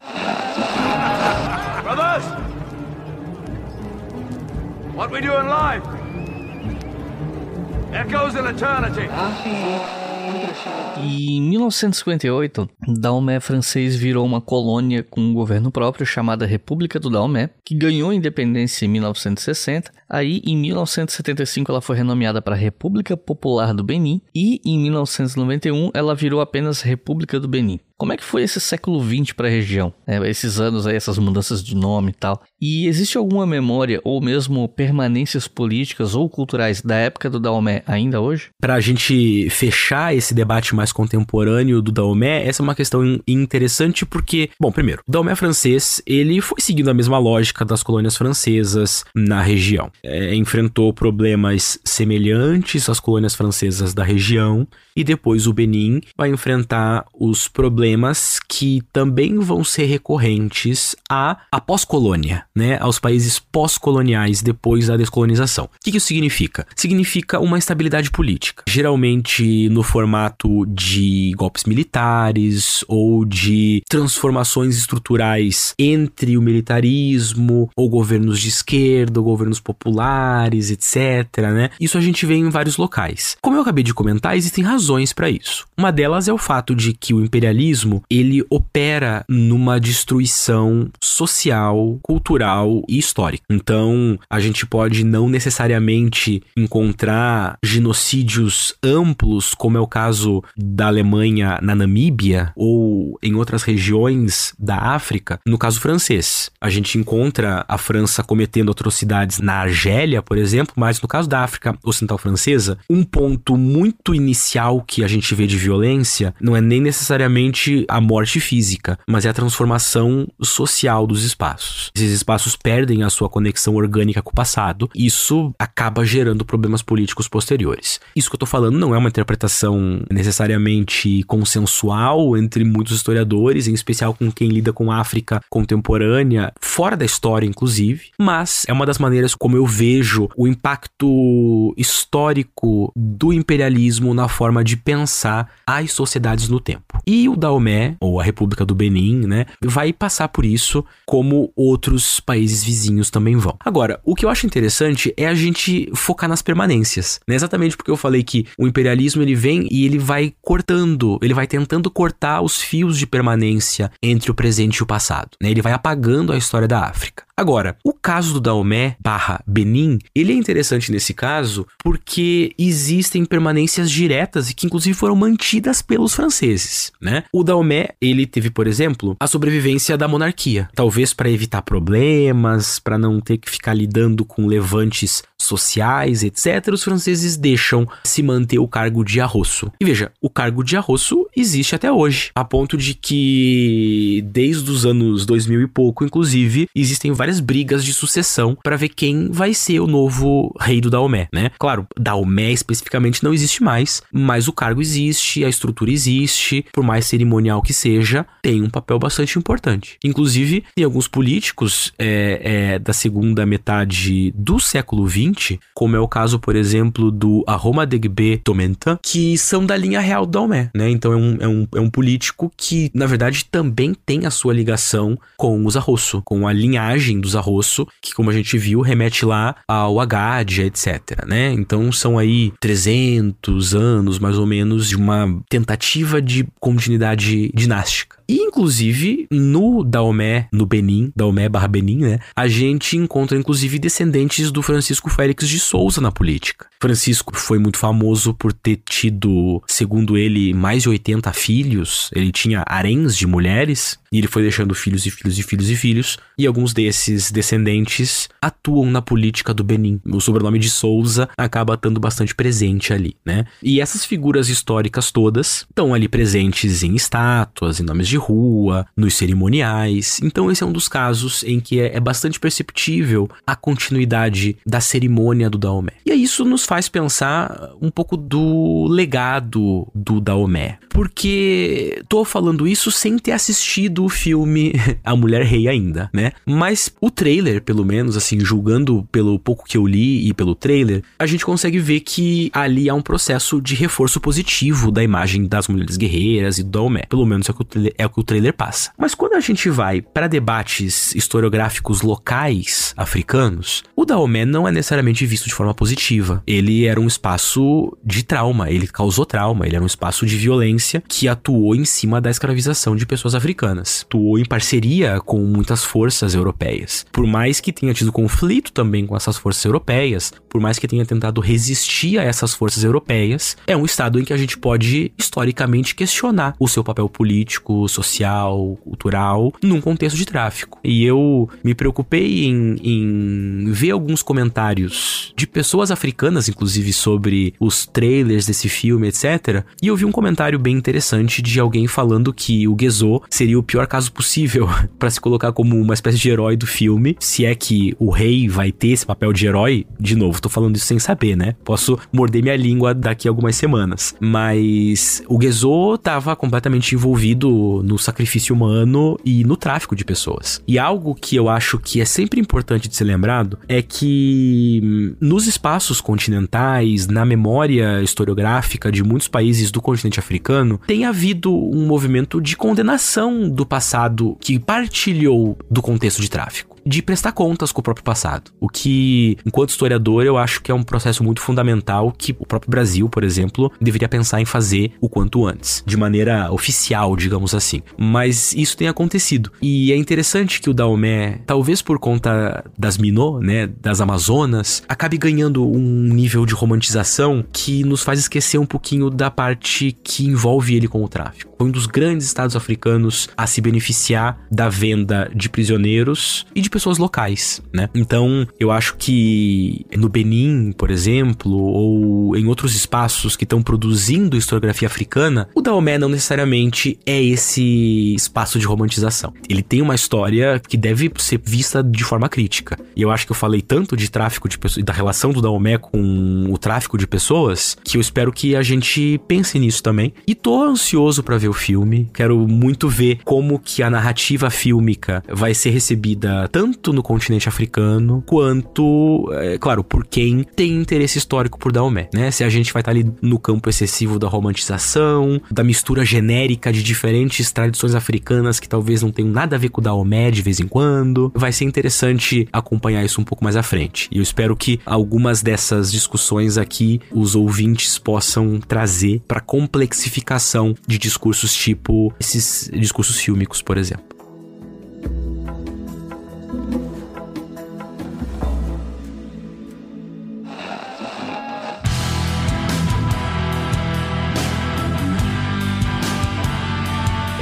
[5.01, 5.83] What we doing live?
[7.91, 9.09] Echoes in eternity.
[11.03, 17.09] E em 1958, Daomé francês virou uma colônia com um governo próprio chamada República do
[17.09, 19.93] Daomé, que ganhou independência em 1960.
[20.09, 26.17] Aí, em 1975, ela foi renomeada para República Popular do Benin e em 1991 ela
[26.17, 27.79] virou apenas República do Benin.
[28.01, 29.93] Como é que foi esse século XX para a região?
[30.07, 32.43] É, esses anos aí, essas mudanças de nome e tal.
[32.59, 38.19] E existe alguma memória ou mesmo permanências políticas ou culturais da época do Daomé ainda
[38.19, 38.49] hoje?
[38.59, 44.07] Para a gente fechar esse debate mais contemporâneo do Daomé, essa é uma questão interessante
[44.07, 49.05] porque, bom, primeiro, o Daomé francês, ele foi seguindo a mesma lógica das colônias francesas
[49.15, 49.91] na região.
[50.03, 54.67] É, enfrentou problemas semelhantes às colônias francesas da região
[55.01, 61.61] e depois o Benin vai enfrentar os problemas que também vão ser recorrentes à, à
[61.61, 65.65] pós-colônia, né, aos países pós-coloniais depois da descolonização.
[65.65, 66.67] O que, isso significa?
[66.77, 76.37] Significa uma estabilidade política, geralmente no formato de golpes militares ou de transformações estruturais entre
[76.37, 81.71] o militarismo ou governos de esquerda ou governos populares, etc, né?
[81.81, 83.37] Isso a gente vê em vários locais.
[83.41, 85.67] Como eu acabei de comentar, existem razões razões para isso.
[85.79, 92.83] Uma delas é o fato de que o imperialismo ele opera numa destruição social, cultural
[92.89, 93.45] e histórica.
[93.49, 101.59] Então, a gente pode não necessariamente encontrar genocídios amplos, como é o caso da Alemanha
[101.63, 106.51] na Namíbia ou em outras regiões da África, no caso francês.
[106.61, 111.41] A gente encontra a França cometendo atrocidades na Argélia, por exemplo, mas no caso da
[111.41, 116.61] África Ocidental Francesa, um ponto muito inicial que a gente vê de violência não é
[116.61, 121.91] nem necessariamente a morte física, mas é a transformação social dos espaços.
[121.95, 126.83] Esses espaços perdem a sua conexão orgânica com o passado, e isso acaba gerando problemas
[126.83, 128.01] políticos posteriores.
[128.15, 133.75] Isso que eu tô falando não é uma interpretação necessariamente consensual entre muitos historiadores, em
[133.75, 138.87] especial com quem lida com a África contemporânea, fora da história, inclusive, mas é uma
[138.87, 145.51] das maneiras como eu vejo o impacto histórico do imperialismo na forma forma de pensar
[145.67, 147.01] as sociedades no tempo.
[147.07, 152.21] E o Daomé, ou a República do Benin, né, vai passar por isso como outros
[152.21, 153.57] países vizinhos também vão.
[153.65, 157.35] Agora, o que eu acho interessante é a gente focar nas permanências, né?
[157.35, 161.47] Exatamente porque eu falei que o imperialismo ele vem e ele vai cortando, ele vai
[161.47, 165.51] tentando cortar os fios de permanência entre o presente e o passado, né?
[165.51, 167.25] Ele vai apagando a história da África.
[167.41, 173.91] Agora, o caso do Daomé barra Benin, ele é interessante nesse caso porque existem permanências
[173.91, 177.25] diretas e que inclusive foram mantidas pelos franceses, né?
[177.33, 182.99] O Daomé, ele teve, por exemplo, a sobrevivência da monarquia, talvez para evitar problemas, para
[182.99, 186.69] não ter que ficar lidando com levantes sociais, etc.
[186.73, 189.71] Os franceses deixam se manter o cargo de arroço.
[189.81, 194.87] E veja, o cargo de arroço existe até hoje, a ponto de que desde os
[194.87, 199.81] anos 2000 e pouco, inclusive, existem várias brigas de sucessão para ver quem vai ser
[199.81, 201.51] o novo rei do Daomé, né?
[201.59, 207.07] Claro, Daomé especificamente não existe mais, mas o cargo existe, a estrutura existe, por mais
[207.07, 209.99] cerimonial que seja, tem um papel bastante importante.
[210.05, 215.30] Inclusive, tem alguns políticos é, é, da segunda metade do século XX,
[215.75, 220.27] como é o caso, por exemplo, do Aroma Degbe Tomenta, que são da linha real
[220.27, 220.89] do Daomé, né?
[220.91, 224.53] Então é um, é, um, é um político que, na verdade, também tem a sua
[224.53, 229.25] ligação com os Arrosso, com a linhagem dos Arrosso, que como a gente viu, remete
[229.25, 231.53] lá ao Agadia, etc, né?
[231.53, 238.20] Então são aí 300 anos, mais ou menos, de uma tentativa de continuidade dinástica.
[238.31, 242.19] Inclusive, no Daomé, no Benin, Daomé barra Benin, né?
[242.37, 246.67] A gente encontra, inclusive, descendentes do Francisco Félix de Souza na política.
[246.81, 252.11] Francisco foi muito famoso por ter tido, segundo ele, mais de 80 filhos.
[252.15, 253.99] Ele tinha haréns de mulheres.
[254.13, 256.19] E ele foi deixando filhos e filhos e filhos e filhos.
[256.37, 260.01] E alguns desses descendentes atuam na política do Benin.
[260.05, 263.45] O sobrenome de Souza acaba estando bastante presente ali, né?
[263.63, 269.15] E essas figuras históricas todas estão ali presentes em estátuas, em nomes de rua, nos
[269.15, 270.21] cerimoniais.
[270.23, 274.81] Então, esse é um dos casos em que é, é bastante perceptível a continuidade da
[274.81, 275.93] cerimônia do Daomé.
[276.07, 280.79] E isso nos faz pensar um pouco do legado do Daomé.
[280.89, 284.73] Porque tô falando isso sem ter assistido o filme
[285.05, 286.33] A Mulher Rei ainda, né?
[286.45, 291.03] Mas o trailer, pelo menos, assim, julgando pelo pouco que eu li e pelo trailer,
[291.19, 295.69] a gente consegue ver que ali há um processo de reforço positivo da imagem das
[295.69, 297.05] mulheres guerreiras e do Daomé.
[297.09, 298.93] Pelo menos é o que o é o que o trailer passa.
[298.97, 305.27] Mas quando a gente vai para debates historiográficos locais africanos, o Daomé não é necessariamente
[305.27, 306.43] visto de forma positiva.
[306.47, 311.03] Ele era um espaço de trauma, ele causou trauma, ele era um espaço de violência
[311.07, 314.05] que atuou em cima da escravização de pessoas africanas.
[314.07, 317.05] Atuou em parceria com muitas forças europeias.
[317.13, 321.07] Por mais que tenha tido conflito também com essas forças europeias, por mais que tenha
[321.07, 325.95] tentado resistir a essas forças europeias, é um estado em que a gente pode historicamente
[325.95, 330.79] questionar o seu papel político, social, cultural, num contexto de tráfico.
[330.83, 337.87] E eu me preocupei em, em ver alguns comentários de pessoas africanas, inclusive, sobre os
[337.87, 339.65] trailers desse filme, etc.
[339.81, 343.63] E eu vi um comentário bem interessante de alguém falando que o Gezo seria o
[343.63, 344.69] pior caso possível
[344.99, 348.49] para se colocar como uma espécie de herói do filme, se é que o rei
[348.49, 349.87] vai ter esse papel de herói.
[349.99, 351.55] De novo, tô falando isso sem saber, né?
[351.65, 354.15] Posso morder minha língua daqui a algumas semanas.
[354.21, 360.63] Mas o Gezo tava completamente envolvido no sacrifício humano e no tráfico de pessoas.
[360.67, 365.15] E algo que eu acho que é sempre importante de ser lembrado é que hum,
[365.21, 371.87] nos espaços continentais, na memória historiográfica de muitos países do continente africano, tem havido um
[371.87, 377.81] movimento de condenação do passado que partilhou do contexto de tráfico de prestar contas com
[377.81, 378.51] o próprio passado.
[378.61, 382.71] O que, enquanto historiador, eu acho que é um processo muito fundamental que o próprio
[382.71, 387.83] Brasil, por exemplo, deveria pensar em fazer o quanto antes, de maneira oficial, digamos assim.
[387.99, 389.53] Mas isso tem acontecido.
[389.61, 395.19] E é interessante que o Daomé, talvez por conta das Minô, né, das Amazonas, acabe
[395.19, 400.75] ganhando um nível de romantização que nos faz esquecer um pouquinho da parte que envolve
[400.75, 401.55] ele com o tráfico.
[401.59, 406.70] Foi um dos grandes estados africanos a se beneficiar da venda de prisioneiros e de
[406.71, 407.91] de pessoas locais, né?
[407.95, 414.37] Então, eu acho que no Benin, por exemplo, ou em outros espaços que estão produzindo
[414.37, 419.35] historiografia africana, o Daomé não necessariamente é esse espaço de romantização.
[419.49, 422.79] Ele tem uma história que deve ser vista de forma crítica.
[422.95, 425.77] E eu acho que eu falei tanto de tráfico de pessoas, da relação do Daomé
[425.77, 430.15] com o tráfico de pessoas, que eu espero que a gente pense nisso também.
[430.27, 432.09] E tô ansioso para ver o filme.
[432.15, 437.49] Quero muito ver como que a narrativa fílmica vai ser recebida tanto tanto no continente
[437.49, 442.31] africano quanto, é, claro, por quem tem interesse histórico por Daomé, né?
[442.31, 446.83] Se a gente vai estar ali no campo excessivo da romantização, da mistura genérica de
[446.83, 450.69] diferentes tradições africanas que talvez não tenham nada a ver com Daomé de vez em
[450.69, 454.07] quando, vai ser interessante acompanhar isso um pouco mais à frente.
[454.13, 460.99] E eu espero que algumas dessas discussões aqui os ouvintes possam trazer para complexificação de
[460.99, 464.20] discursos tipo esses discursos fílmicos, por exemplo.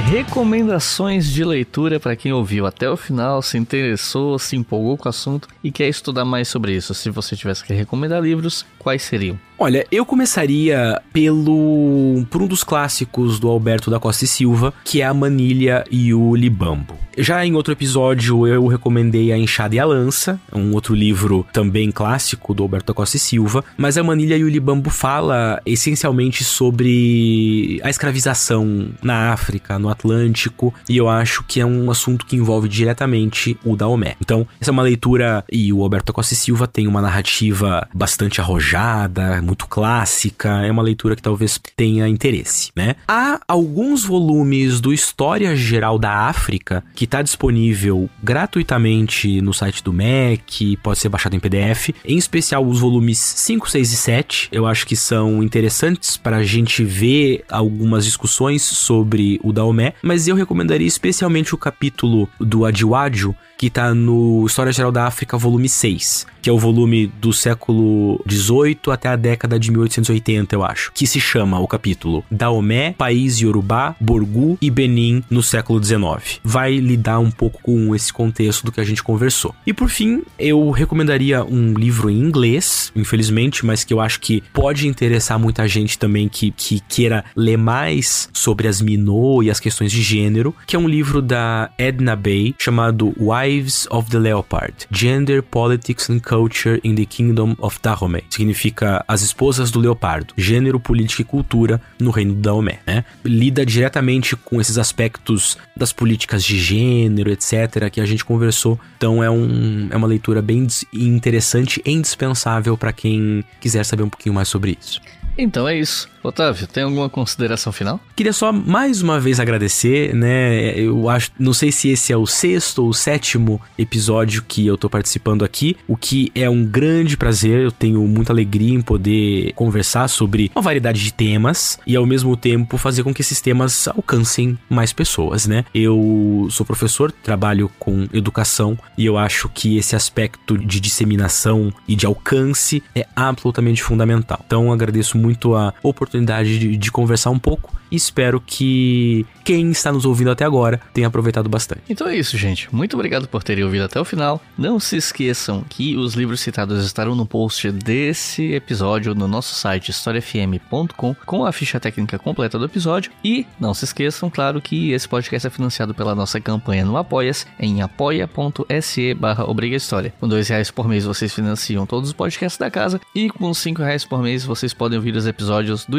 [0.09, 5.09] Recomendações de leitura para quem ouviu até o final, se interessou, se empolgou com o
[5.09, 6.95] assunto e quer estudar mais sobre isso.
[6.95, 9.39] Se você tivesse que recomendar livros, quais seriam?
[9.61, 15.01] Olha, eu começaria pelo por um dos clássicos do Alberto da Costa e Silva, que
[15.01, 16.97] é a Manilha e o Libambo.
[17.17, 21.91] Já em outro episódio eu recomendei a Enxada e a Lança, um outro livro também
[21.91, 26.45] clássico do Alberto da Costa e Silva, mas a Manilha e o Libambo fala essencialmente
[26.45, 32.37] sobre a escravização na África, no Atlântico, e eu acho que é um assunto que
[32.37, 34.15] envolve diretamente o Daomé.
[34.21, 37.85] Então, essa é uma leitura e o Alberto da Costa e Silva tem uma narrativa
[37.93, 42.95] bastante arrojada, muito clássica, é uma leitura que talvez tenha interesse, né?
[43.07, 49.91] Há alguns volumes do História Geral da África que está disponível gratuitamente no site do
[49.91, 54.65] MEC, pode ser baixado em PDF, em especial os volumes 5, 6 e 7, eu
[54.67, 60.35] acho que são interessantes para a gente ver algumas discussões sobre o Daomé, mas eu
[60.35, 66.25] recomendaria especialmente o capítulo do Adiwádio, que está no História Geral da África, volume 6,
[66.41, 71.05] que é o volume do século 18 até a década de 1880, eu acho, que
[71.05, 76.39] se chama o capítulo Daomé, País Yorubá, Borgu e Benin no século 19.
[76.41, 79.53] Vai lidar um pouco com esse contexto do que a gente conversou.
[79.67, 84.41] E por fim, eu recomendaria um livro em inglês, infelizmente, mas que eu acho que
[84.53, 89.59] pode interessar muita gente também que, que queira ler mais sobre as Minot e as
[89.59, 94.19] questões de gênero, que é um livro da Edna Bay chamado Why Wives of the
[94.19, 98.23] Leopard, Gender, Politics and Culture in the Kingdom of Dahomey.
[98.29, 103.03] Significa as esposas do leopardo, gênero, política e cultura no reino do Dahomey, né?
[103.25, 108.79] Lida diretamente com esses aspectos das políticas de gênero, etc, que a gente conversou.
[108.97, 114.09] Então é, um, é uma leitura bem interessante e indispensável para quem quiser saber um
[114.09, 115.01] pouquinho mais sobre isso.
[115.37, 116.07] Então é isso.
[116.21, 117.99] Otávio, tem alguma consideração final?
[118.15, 120.77] Queria só mais uma vez agradecer, né?
[120.77, 124.89] Eu acho, não sei se esse é o sexto ou sétimo episódio que eu tô
[124.89, 127.63] participando aqui, o que é um grande prazer.
[127.63, 132.35] Eu tenho muita alegria em poder conversar sobre uma variedade de temas e ao mesmo
[132.35, 135.63] tempo fazer com que esses temas alcancem mais pessoas, né?
[135.73, 141.95] Eu sou professor, trabalho com educação e eu acho que esse aspecto de disseminação e
[141.95, 144.41] de alcance é absolutamente fundamental.
[144.45, 149.91] Então agradeço muito a oportunidade de, de conversar um pouco e espero que quem está
[149.91, 151.81] nos ouvindo até agora tenha aproveitado bastante.
[151.89, 152.73] Então é isso, gente.
[152.73, 154.41] Muito obrigado por terem ouvido até o final.
[154.57, 159.89] Não se esqueçam que os livros citados estarão no post desse episódio no nosso site
[159.89, 163.11] historiafm.com com a ficha técnica completa do episódio.
[163.23, 167.45] E não se esqueçam, claro, que esse podcast é financiado pela nossa campanha no Apoia-se
[167.59, 169.45] em apoia.se barra.
[170.19, 173.81] Com dois reais por mês vocês financiam todos os podcasts da casa e com cinco
[173.81, 175.98] reais por mês vocês podem ouvir os episódios do